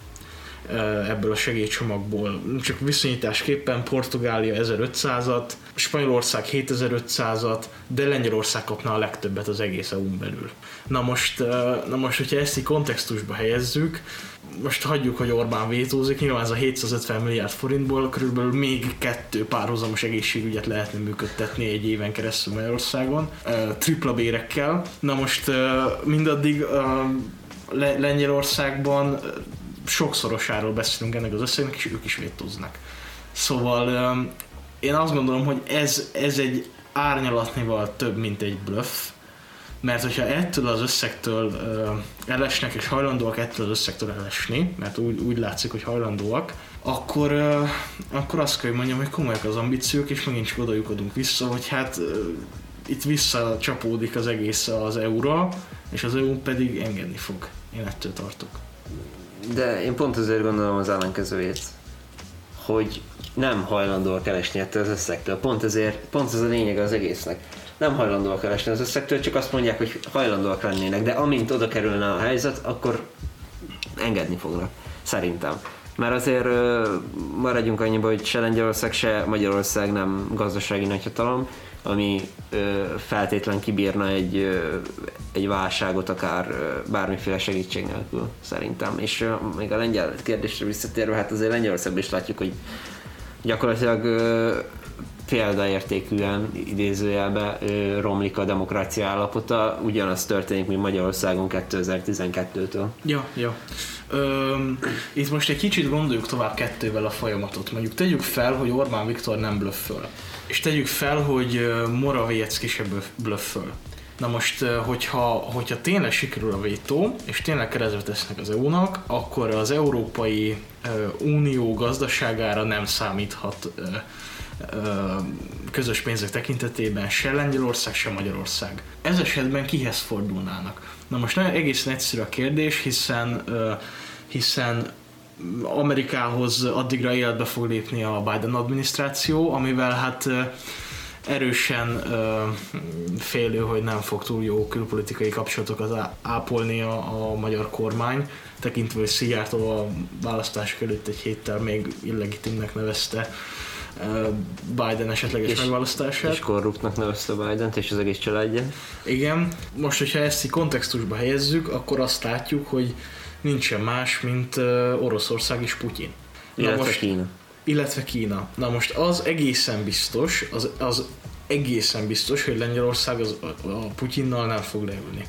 ebből 1.09 1.31
a 1.33 1.37
segélycsomagból. 1.37 2.43
Csak 2.63 2.81
viszonyításképpen 2.81 3.83
Portugália 3.85 4.55
1500-at, 4.65 5.53
Spanyolország 5.79 6.45
7500-at, 6.53 7.65
de 7.87 8.07
Lengyelország 8.07 8.65
kapna 8.65 8.95
a 8.95 8.99
legtöbbet 8.99 9.49
az 9.49 9.61
egész 9.61 9.93
EU-n 9.93 10.19
belül. 10.19 10.51
Na 10.87 11.03
most, 11.03 11.39
na 11.89 11.97
most, 11.97 12.19
hogyha 12.19 12.39
ezt 12.39 12.59
így 12.59 12.65
kontextusba 12.65 13.35
helyezzük, 13.35 14.03
most 14.63 14.83
hagyjuk, 14.83 15.17
hogy 15.17 15.31
Orbán 15.31 15.69
vétózik, 15.69 16.21
nyilván 16.21 16.43
ez 16.43 16.51
a 16.51 16.55
750 16.55 17.21
milliárd 17.21 17.51
forintból 17.51 18.09
körülbelül 18.09 18.53
még 18.53 18.99
kettő 18.99 19.45
párhuzamos 19.45 20.03
egészségügyet 20.03 20.67
lehetne 20.67 20.99
működtetni 20.99 21.69
egy 21.69 21.89
éven 21.89 22.13
keresztül 22.13 22.53
Magyarországon, 22.53 23.31
tripla 23.79 24.15
bérekkel. 24.15 24.83
Na 25.01 25.15
most 25.15 25.51
mindaddig 26.05 26.65
Lengyelországban 27.99 29.21
sokszorosáról 29.87 30.73
beszélünk 30.73 31.15
ennek 31.15 31.33
az 31.33 31.41
összegnek, 31.41 31.75
és 31.75 31.87
ők 31.87 32.05
is 32.05 32.17
vétóznak. 32.17 32.79
Szóval 33.33 34.17
én 34.87 34.95
azt 34.95 35.13
gondolom, 35.13 35.45
hogy 35.45 35.63
ez, 35.69 36.11
ez 36.13 36.39
egy 36.39 36.71
árnyalatnival 36.93 37.97
több, 37.97 38.17
mint 38.17 38.43
egy 38.43 38.59
bluff, 38.59 39.09
mert 39.81 40.03
hogyha 40.03 40.23
ettől 40.23 40.67
az 40.67 40.81
összegtől 40.81 41.47
uh, 41.47 42.35
elesnek, 42.35 42.75
és 42.75 42.89
hajlandóak 42.89 43.39
ettől 43.39 43.67
az 43.67 43.79
összegtől 43.79 44.11
elesni, 44.11 44.75
mert 44.79 44.99
úgy, 44.99 45.21
úgy 45.21 45.39
látszik, 45.39 45.71
hogy 45.71 45.83
hajlandóak, 45.83 46.55
akkor, 46.83 47.33
uh, 47.33 47.69
akkor 48.11 48.41
azt 48.41 48.61
kell, 48.61 48.69
hogy 48.69 48.79
mondjam, 48.79 48.99
hogy 48.99 49.11
komolyak 49.11 49.45
az 49.45 49.57
ambíciók, 49.57 50.11
és 50.11 50.25
megint 50.25 50.47
csak 50.47 50.59
odajukodunk 50.59 51.15
vissza, 51.15 51.47
hogy 51.47 51.69
hát 51.69 51.97
uh, 51.97 52.05
itt 52.87 53.03
visszacsapódik 53.03 54.17
az 54.17 54.27
egész 54.27 54.69
az 54.69 54.97
EU-ra, 54.97 55.49
és 55.91 56.05
az 56.05 56.15
EU 56.15 56.37
pedig 56.39 56.79
engedni 56.79 57.17
fog. 57.17 57.49
Én 57.77 57.87
ettől 57.87 58.13
tartok. 58.13 58.49
De 59.55 59.83
én 59.83 59.95
pont 59.95 60.17
azért 60.17 60.43
gondolom 60.43 60.77
az 60.77 60.89
ellenkezőjét, 60.89 61.61
hogy 62.67 63.01
nem 63.35 63.65
hajlandóak 63.65 64.27
elesni 64.27 64.61
ettől 64.61 64.83
az 64.83 64.89
összegtől. 64.89 65.39
Pont 65.39 65.63
ezért, 65.65 65.97
pont 65.97 66.33
ez 66.35 66.41
a 66.41 66.47
lényeg 66.47 66.79
az 66.79 66.93
egésznek 66.93 67.41
nem 67.77 67.97
hajlandóak 67.97 68.41
keresni 68.41 68.73
az 68.73 68.81
összegtől, 68.81 69.21
csak 69.21 69.35
azt 69.35 69.53
mondják, 69.53 69.79
hogy 69.79 70.01
hajlandóak 70.13 70.63
lennének, 70.63 71.03
de 71.03 71.11
amint 71.11 71.51
oda 71.51 71.69
kerülne 71.69 72.13
a 72.13 72.19
helyzet, 72.19 72.61
akkor 72.63 73.01
engedni 73.97 74.37
fognak, 74.37 74.71
szerintem. 75.03 75.61
Mert 75.97 76.15
azért 76.15 76.47
maradjunk 77.37 77.81
annyiba, 77.81 78.09
hogy 78.09 78.25
se 78.25 78.41
Lengyelország, 78.41 78.93
se 78.93 79.25
Magyarország 79.27 79.93
nem 79.93 80.31
gazdasági 80.35 80.85
nagyhatalom, 80.85 81.49
ami 81.87 82.21
ö, 82.51 82.85
feltétlen 82.97 83.61
kibírna 83.61 84.09
egy, 84.09 84.37
ö, 84.37 84.77
egy 85.33 85.49
válságot 85.49 86.09
akár 86.09 86.51
ö, 86.51 86.91
bármiféle 86.91 87.39
segítség 87.39 87.87
nélkül 87.87 88.29
szerintem. 88.41 88.99
És 88.99 89.21
ö, 89.21 89.35
még 89.57 89.73
a 89.73 89.77
lengyel 89.77 90.15
kérdésre 90.23 90.67
visszatérve, 90.67 91.15
hát 91.15 91.31
azért 91.31 91.51
Lengyelországban 91.51 92.03
is 92.03 92.11
látjuk, 92.11 92.39
hogy 92.39 92.53
gyakorlatilag 93.43 94.05
ö, 94.05 94.55
példaértékűen 95.29 96.51
idézőjelbe 96.55 97.59
ö, 97.61 98.01
romlik 98.01 98.39
a 98.39 98.45
demokrácia 98.45 99.07
állapota, 99.07 99.81
ugyanaz 99.83 100.27
történik, 100.27 100.67
mint 100.67 100.81
Magyarországon 100.81 101.47
2012-től. 101.51 102.87
Ja, 103.05 103.25
ja. 103.35 103.57
Öm, 104.09 104.79
itt 105.13 105.31
most 105.31 105.49
egy 105.49 105.57
kicsit 105.57 105.89
gondoljuk 105.89 106.27
tovább 106.27 106.55
kettővel 106.55 107.05
a 107.07 107.11
folyamatot. 107.11 107.73
Mondjuk 107.73 107.95
tegyük 107.95 108.21
fel, 108.21 108.53
hogy 108.55 108.71
Orbán 108.71 109.07
Viktor 109.07 109.39
nem 109.39 109.59
blöfföl. 109.59 110.09
És 110.47 110.61
tegyük 110.61 110.87
fel, 110.87 111.17
hogy 111.17 111.73
Morawiecki 111.93 112.69
se 112.69 112.85
blöfföl. 113.17 113.73
Na 114.19 114.29
most, 114.29 114.65
hogyha, 114.65 115.27
hogyha 115.29 115.81
tényleg 115.81 116.13
sikerül 116.13 116.53
a 116.53 116.61
vétó, 116.61 117.17
és 117.25 117.41
tényleg 117.41 117.69
keresztbe 117.69 118.03
tesznek 118.03 118.39
az 118.39 118.51
EU-nak, 118.51 118.99
akkor 119.07 119.51
az 119.51 119.71
Európai 119.71 120.57
Unió 121.19 121.75
gazdaságára 121.75 122.63
nem 122.63 122.85
számíthat 122.85 123.73
közös 125.71 126.01
pénzek 126.01 126.31
tekintetében 126.31 127.09
se 127.11 127.33
Lengyelország, 127.33 127.95
se 127.95 128.11
Magyarország. 128.11 128.83
Ez 129.03 129.19
esetben 129.19 129.67
kihez 129.67 129.99
fordulnának? 129.99 130.95
Na 131.09 131.19
most 131.19 131.37
nagyon 131.37 131.51
egészen 131.51 131.93
egyszerű 131.93 132.23
a 132.23 132.29
kérdés, 132.29 132.83
hiszen 132.83 133.45
hiszen 134.27 134.93
Amerikához 135.63 136.65
addigra 136.65 137.15
életbe 137.15 137.45
fog 137.45 137.69
lépni 137.69 138.03
a 138.03 138.23
Biden 138.23 138.55
adminisztráció, 138.55 139.53
amivel 139.53 139.91
hát 139.91 140.29
erősen 141.27 142.03
félő, 143.19 143.59
hogy 143.59 143.83
nem 143.83 144.01
fog 144.01 144.25
túl 144.25 144.45
jó 144.45 144.69
külpolitikai 144.69 145.29
kapcsolatokat 145.29 146.09
ápolni 146.23 146.81
a, 146.81 147.31
a 147.31 147.35
magyar 147.35 147.71
kormány, 147.71 148.31
tekintve, 148.61 148.99
hogy 148.99 149.09
Szijjártó 149.09 149.71
a 149.71 149.87
választások 150.23 150.83
előtt 150.83 151.07
egy 151.07 151.17
héttel 151.17 151.59
még 151.59 151.95
illegitimnek 152.03 152.75
nevezte 152.75 153.35
Biden 154.69 155.11
esetleges 155.11 155.51
és, 155.51 155.61
megválasztását. 155.61 156.33
És 156.33 156.39
korruptnak 156.39 156.97
nevezte 156.97 157.33
biden 157.33 157.73
és 157.75 157.91
az 157.91 157.99
egész 157.99 158.19
családja. 158.19 158.63
Igen, 159.03 159.49
most, 159.77 159.99
hogyha 159.99 160.19
ezt 160.19 160.45
így 160.45 160.51
kontextusba 160.51 161.15
helyezzük, 161.15 161.69
akkor 161.69 162.01
azt 162.01 162.23
látjuk, 162.23 162.67
hogy 162.67 162.95
nincsen 163.41 163.81
más, 163.81 164.21
mint 164.21 164.57
Oroszország 165.01 165.63
és 165.63 165.75
Putyin. 165.75 166.13
Illetve 166.55 166.85
most, 166.85 166.99
Kína. 166.99 167.27
Illetve 167.65 168.05
Kína. 168.05 168.49
Na 168.55 168.71
most 168.71 168.91
az 168.91 169.23
egészen 169.25 169.85
biztos, 169.85 170.45
az, 170.53 170.69
az 170.79 171.05
egészen 171.47 172.07
biztos, 172.07 172.45
hogy 172.45 172.59
Lengyelország 172.59 173.21
az, 173.21 173.37
a 173.63 173.87
Putyinnal 173.95 174.47
nem 174.47 174.61
fog 174.63 174.85
leülni. 174.85 175.27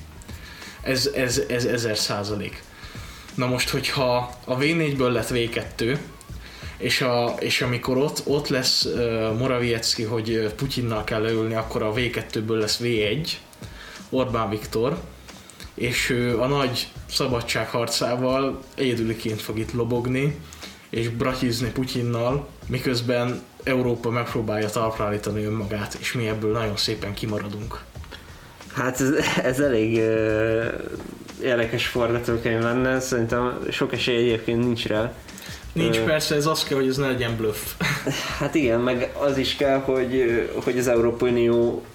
Ez, 0.81 1.09
ez, 1.15 1.41
ez 1.47 1.65
ezer 1.65 1.97
százalék. 1.97 2.63
Na 3.35 3.45
most, 3.45 3.69
hogyha 3.69 4.37
a 4.45 4.57
V4-ből 4.57 5.11
lett 5.11 5.29
V2, 5.31 5.97
és, 6.77 7.01
a, 7.01 7.35
és 7.39 7.61
amikor 7.61 7.97
ott, 7.97 8.21
ott 8.25 8.47
lesz 8.47 8.85
uh, 8.85 9.37
Morawiecki, 9.37 10.03
hogy 10.03 10.53
Putyinnal 10.55 11.03
kell 11.03 11.21
leülni, 11.21 11.55
akkor 11.55 11.83
a 11.83 11.93
V2-ből 11.93 12.59
lesz 12.59 12.79
V1, 12.83 13.29
Orbán 14.09 14.49
Viktor, 14.49 14.97
és 15.73 16.09
ő 16.09 16.39
a 16.39 16.47
nagy 16.47 16.87
szabadságharcával 17.09 18.63
egyedüliként 18.75 19.41
fog 19.41 19.59
itt 19.59 19.73
lobogni, 19.73 20.35
és 20.89 21.09
bratizni 21.09 21.69
Putyinnal, 21.69 22.47
miközben 22.67 23.41
Európa 23.63 24.09
megpróbálja 24.09 24.69
talpraállítani 24.69 25.43
önmagát, 25.43 25.97
és 25.99 26.13
mi 26.13 26.27
ebből 26.27 26.51
nagyon 26.51 26.77
szépen 26.77 27.13
kimaradunk. 27.13 27.79
Hát 28.73 29.01
ez, 29.01 29.09
ez 29.43 29.59
elég 29.59 29.97
uh, 29.97 30.65
érdekes 31.43 31.87
forgatókönyv 31.87 32.61
lenne, 32.61 32.99
szerintem 32.99 33.59
sok 33.71 33.93
esély 33.93 34.17
egyébként 34.17 34.63
nincs 34.63 34.85
rá. 34.85 35.13
Nincs 35.77 35.99
persze, 35.99 36.35
ez 36.35 36.45
az 36.45 36.63
kell, 36.63 36.77
hogy 36.77 36.87
ez 36.87 36.97
ne 36.97 37.07
legyen 37.07 37.35
bluff. 37.35 37.57
Hát 38.39 38.55
igen, 38.55 38.79
meg 38.79 39.11
az 39.19 39.37
is 39.37 39.55
kell, 39.55 39.79
hogy, 39.79 40.49
hogy 40.63 40.77
az 40.77 40.87
Európai 40.87 41.29
Unió 41.29 41.85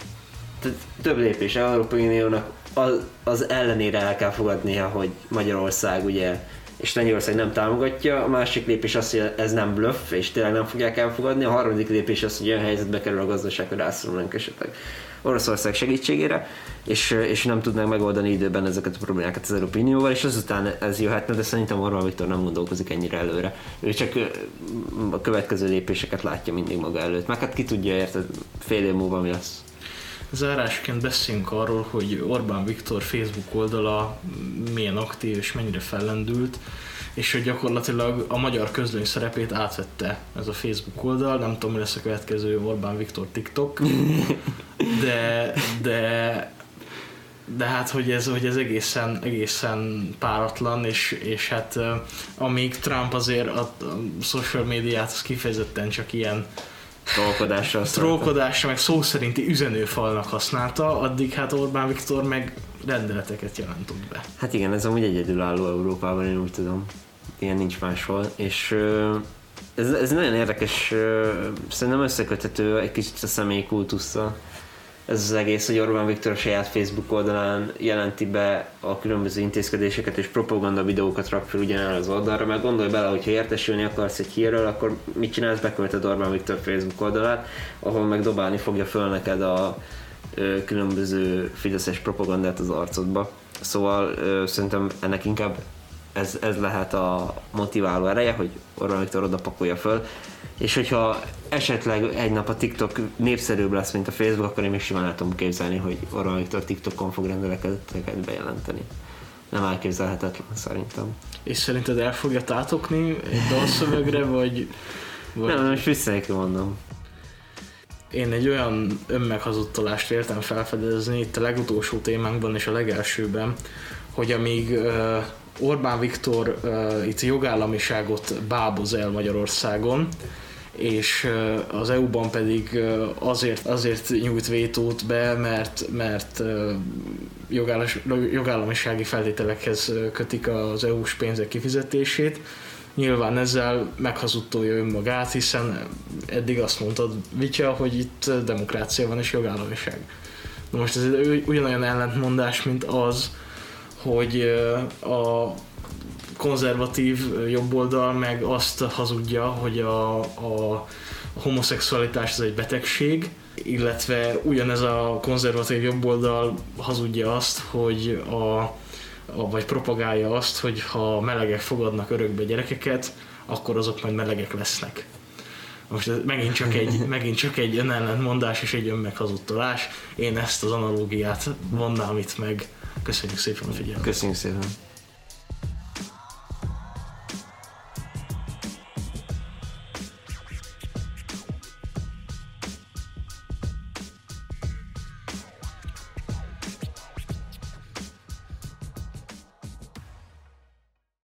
több 1.03 1.17
lépés 1.17 1.57
Európai 1.57 2.07
Uniónak 2.07 2.51
az, 2.75 3.01
az 3.25 3.49
ellenére 3.49 4.01
el 4.01 4.17
kell 4.17 4.31
fogadnia, 4.31 4.89
hogy 4.89 5.11
Magyarország 5.29 6.05
ugye 6.05 6.39
és 6.83 6.95
Lengyelország 6.95 7.35
nem 7.35 7.53
támogatja, 7.53 8.25
a 8.25 8.29
másik 8.29 8.67
lépés 8.67 8.95
az, 8.95 9.11
hogy 9.11 9.33
ez 9.37 9.53
nem 9.53 9.75
bluff, 9.75 10.11
és 10.11 10.31
tényleg 10.31 10.53
nem 10.53 10.65
fogják 10.65 10.97
elfogadni, 10.97 11.45
a 11.45 11.51
harmadik 11.51 11.89
lépés 11.89 12.23
az, 12.23 12.39
hogy 12.39 12.49
olyan 12.49 12.61
helyzetbe 12.61 13.01
kerül 13.01 13.21
a 13.21 13.27
gazdaság, 13.27 13.69
hogy 13.69 13.79
rászorulnak 13.79 14.35
esetleg 14.35 14.75
Oroszország 15.23 15.75
segítségére, 15.75 16.49
és, 16.87 17.11
és 17.11 17.45
nem 17.45 17.61
tudnánk 17.61 17.89
megoldani 17.89 18.31
időben 18.31 18.67
ezeket 18.67 18.95
a 18.95 19.05
problémákat 19.05 19.43
az 19.43 19.53
Európai 19.53 19.83
Unióval, 19.83 20.11
és 20.11 20.25
azután 20.25 20.75
ez 20.81 21.01
jöhetne, 21.01 21.35
de 21.35 21.43
szerintem 21.43 21.81
Orbán 21.81 22.05
Viktor 22.05 22.27
nem 22.27 22.43
gondolkozik 22.43 22.91
ennyire 22.91 23.19
előre. 23.19 23.55
Ő 23.81 23.93
csak 23.93 24.13
a 25.11 25.21
következő 25.21 25.67
lépéseket 25.69 26.23
látja 26.23 26.53
mindig 26.53 26.79
maga 26.79 26.99
előtt, 26.99 27.27
meg 27.27 27.39
hát 27.39 27.55
ki 27.55 27.65
tudja 27.65 27.95
érted 27.95 28.25
fél 28.59 28.85
év 28.85 28.95
múlva 28.95 29.21
mi 29.21 29.31
lesz. 29.31 29.62
Zárásként 30.33 31.01
beszéljünk 31.01 31.53
arról, 31.53 31.87
hogy 31.91 32.25
Orbán 32.29 32.65
Viktor 32.65 33.03
Facebook 33.03 33.55
oldala 33.55 34.21
milyen 34.75 34.97
aktív 34.97 35.37
és 35.37 35.53
mennyire 35.53 35.81
fellendült, 35.81 36.59
és 37.15 37.33
hogy 37.33 37.43
gyakorlatilag 37.43 38.25
a 38.29 38.39
magyar 38.39 38.71
közlöny 38.71 39.05
szerepét 39.05 39.53
átvette 39.53 40.19
ez 40.37 40.49
a 40.49 40.53
Facebook 40.53 41.05
oldal. 41.05 41.39
Nem 41.39 41.53
tudom, 41.53 41.73
mi 41.73 41.79
lesz 41.79 41.97
a 41.97 42.01
következő 42.01 42.61
Orbán 42.61 42.97
Viktor 42.97 43.27
TikTok, 43.33 43.81
de, 45.03 45.53
de 45.83 46.53
de 47.57 47.65
hát, 47.65 47.91
hogy 47.91 48.11
ez, 48.11 48.27
hogy 48.27 48.47
ez 48.47 48.57
egészen, 48.57 49.19
egészen 49.23 50.09
páratlan, 50.19 50.85
és, 50.85 51.13
és 51.23 51.49
hát 51.49 51.79
amíg 52.37 52.79
Trump 52.79 53.15
azért 53.15 53.49
a, 53.49 53.61
a 53.61 53.99
social 54.23 54.65
médiát 54.65 55.11
az 55.11 55.23
kifejezetten 55.23 55.89
csak 55.89 56.13
ilyen 56.13 56.47
trollkodásra, 57.05 57.83
trollkodásra, 57.83 58.69
meg 58.69 58.79
szó 58.79 59.03
szerinti 59.03 59.49
üzenőfalnak 59.49 60.25
használta, 60.25 61.01
addig 61.01 61.33
hát 61.33 61.53
Orbán 61.53 61.89
Viktor 61.89 62.23
meg 62.23 62.55
rendeleteket 62.87 63.59
jelentott 63.59 64.07
be. 64.11 64.21
Hát 64.37 64.53
igen, 64.53 64.73
ez 64.73 64.85
amúgy 64.85 65.05
egyedülálló 65.05 65.67
Európában, 65.67 66.27
én 66.27 66.41
úgy 66.41 66.53
tudom. 66.53 66.85
Ilyen 67.39 67.57
nincs 67.57 67.81
máshol, 67.81 68.33
és 68.37 68.77
ez, 69.75 69.93
ez 69.93 70.11
nagyon 70.11 70.35
érdekes, 70.35 70.95
szerintem 71.71 72.03
összeköthető 72.03 72.79
egy 72.81 72.93
kicsit 72.93 73.23
a 73.23 73.27
személyi 73.27 73.65
kultusszal 73.65 74.37
ez 75.07 75.23
az 75.23 75.33
egész, 75.33 75.67
hogy 75.67 75.79
Orbán 75.79 76.07
Viktor 76.07 76.33
a 76.33 76.37
saját 76.37 76.67
Facebook 76.67 77.13
oldalán 77.13 77.73
jelenti 77.77 78.27
be 78.27 78.71
a 78.81 78.99
különböző 78.99 79.41
intézkedéseket 79.41 80.19
és 80.19 80.27
propaganda 80.27 80.85
videókat 80.85 81.29
rak 81.29 81.49
fel 81.49 81.61
ugyanára 81.61 81.95
az 81.95 82.09
oldalra, 82.09 82.47
mert 82.47 82.63
gondolj 82.63 82.91
bele, 82.91 83.09
hogyha 83.09 83.31
értesülni 83.31 83.85
akarsz 83.85 84.19
egy 84.19 84.27
hírről, 84.27 84.67
akkor 84.67 84.97
mit 85.13 85.33
csinálsz? 85.33 85.61
Bekölted 85.61 86.05
Orbán 86.05 86.31
Viktor 86.31 86.59
Facebook 86.63 87.01
oldalát, 87.01 87.49
ahol 87.81 88.05
meg 88.05 88.21
dobálni 88.21 88.57
fogja 88.57 88.85
föl 88.85 89.09
neked 89.09 89.43
a 89.43 89.77
ö, 90.35 90.65
különböző 90.65 91.51
fideszes 91.55 91.99
propagandát 91.99 92.59
az 92.59 92.71
arcodba. 92.71 93.31
Szóval 93.61 94.15
ö, 94.19 94.47
szerintem 94.47 94.89
ennek 95.01 95.25
inkább 95.25 95.57
ez, 96.13 96.39
ez 96.41 96.57
lehet 96.57 96.95
a 96.95 97.35
motiváló 97.51 98.07
ereje, 98.07 98.33
hogy 98.33 98.51
Orbán 98.75 99.01
Viktor 99.01 99.23
oda 99.23 99.37
pakolja 99.37 99.77
föl, 99.77 100.05
és 100.59 100.75
hogyha 100.75 101.21
esetleg 101.49 102.05
egy 102.05 102.33
nap 102.33 102.49
a 102.49 102.57
TikTok 102.57 103.01
népszerűbb 103.17 103.73
lesz, 103.73 103.93
mint 103.93 104.09
a 104.09 104.13
Facebook, 104.13 104.51
akkor 104.51 104.65
én 104.65 104.71
még 104.71 104.81
simán 104.81 105.05
el 105.05 105.15
tudom 105.15 105.35
képzelni, 105.35 105.77
hogy 105.77 105.99
Orbán 106.11 106.37
Viktor 106.37 106.65
TikTokon 106.65 107.13
fog 107.13 107.27
rendelkezéseket 107.27 108.19
bejelenteni. 108.25 108.83
Nem 109.49 109.65
elképzelhetetlen 109.65 110.47
szerintem. 110.55 111.17
És 111.43 111.57
szerinted 111.57 111.99
el 111.99 112.15
fogja 112.15 112.45
tátokni 112.45 113.11
egy 113.31 113.41
dalszövegre, 113.51 114.25
vagy... 114.25 114.69
vagy... 115.33 115.55
Nem, 115.55 115.67
most 115.67 115.85
visszaik 115.85 116.29
mondom. 116.29 116.79
Én 118.11 118.33
egy 118.33 118.49
olyan 118.49 118.99
önmeghazudtalást 119.07 120.11
értem 120.11 120.41
felfedezni 120.41 121.21
itt 121.21 121.37
a 121.37 121.41
legutolsó 121.41 121.99
témánkban 121.99 122.55
és 122.55 122.67
a 122.67 122.73
legelsőben, 122.73 123.55
hogy 124.11 124.33
amíg 124.33 124.71
uh, 124.71 125.25
Orbán 125.59 125.99
Viktor 125.99 126.59
uh, 126.63 127.07
itt 127.09 127.21
jogállamiságot 127.21 128.35
báboz 128.49 128.95
el 128.95 129.11
Magyarországon, 129.11 130.09
és 130.77 131.29
az 131.71 131.91
EU-ban 131.91 132.31
pedig 132.31 132.81
azért, 133.19 133.67
azért 133.67 134.09
nyújt 134.09 134.47
vétót 134.47 135.07
be, 135.07 135.35
mert, 135.35 135.85
mert 135.93 136.43
jogállamisági 138.33 139.05
feltételekhez 139.05 139.93
kötik 140.13 140.49
az 140.49 140.85
EU-s 140.85 141.15
pénzek 141.15 141.49
kifizetését. 141.49 142.41
Nyilván 142.95 143.39
ezzel 143.39 143.93
meghazudtolja 143.97 144.73
önmagát, 144.73 145.33
hiszen 145.33 145.87
eddig 146.27 146.61
azt 146.61 146.81
mondtad, 146.81 147.15
Vitya, 147.39 147.71
hogy 147.71 147.99
itt 147.99 148.31
demokrácia 148.45 149.09
van 149.09 149.19
és 149.19 149.33
jogállamiság. 149.33 149.99
Na 150.71 150.79
most 150.79 150.97
ez 150.97 151.05
ugyanolyan 151.47 151.85
ellentmondás, 151.85 152.63
mint 152.63 152.85
az, 152.85 153.31
hogy 154.03 154.41
a 155.01 155.55
konzervatív 156.37 157.19
jobboldal 157.49 158.13
meg 158.13 158.43
azt 158.43 158.81
hazudja, 158.81 159.47
hogy 159.47 159.79
a, 159.81 160.19
a, 160.21 160.87
homoszexualitás 161.33 162.33
az 162.33 162.41
egy 162.41 162.55
betegség, 162.55 163.31
illetve 163.55 164.39
ugyanez 164.43 164.81
a 164.81 165.19
konzervatív 165.23 165.83
jobboldal 165.83 166.55
hazudja 166.77 167.37
azt, 167.37 167.59
hogy 167.71 168.23
a, 168.31 168.61
a, 169.35 169.51
vagy 169.51 169.65
propagálja 169.65 170.31
azt, 170.31 170.59
hogy 170.59 170.83
ha 170.83 171.21
melegek 171.21 171.61
fogadnak 171.61 172.11
örökbe 172.11 172.45
gyerekeket, 172.45 173.13
akkor 173.47 173.77
azok 173.77 174.03
majd 174.03 174.15
melegek 174.15 174.53
lesznek. 174.53 175.07
Most 175.89 176.09
ez 176.09 176.17
megint 176.27 176.55
csak 176.55 176.75
egy, 176.75 177.07
megint 177.07 177.37
csak 177.37 177.57
egy 177.57 177.79
önellentmondás 177.79 178.63
és 178.63 178.75
egy 178.75 178.89
önmeghazudtolás. 178.89 179.89
Én 180.15 180.39
ezt 180.39 180.65
az 180.65 180.71
analógiát 180.71 181.49
vonnám 181.71 182.19
itt 182.19 182.39
meg. 182.39 182.69
Köszönjük 183.03 183.39
szépen 183.39 183.69
a 183.69 183.73
figyelmet. 183.73 184.05
Köszönjük 184.05 184.39
szépen. 184.39 184.59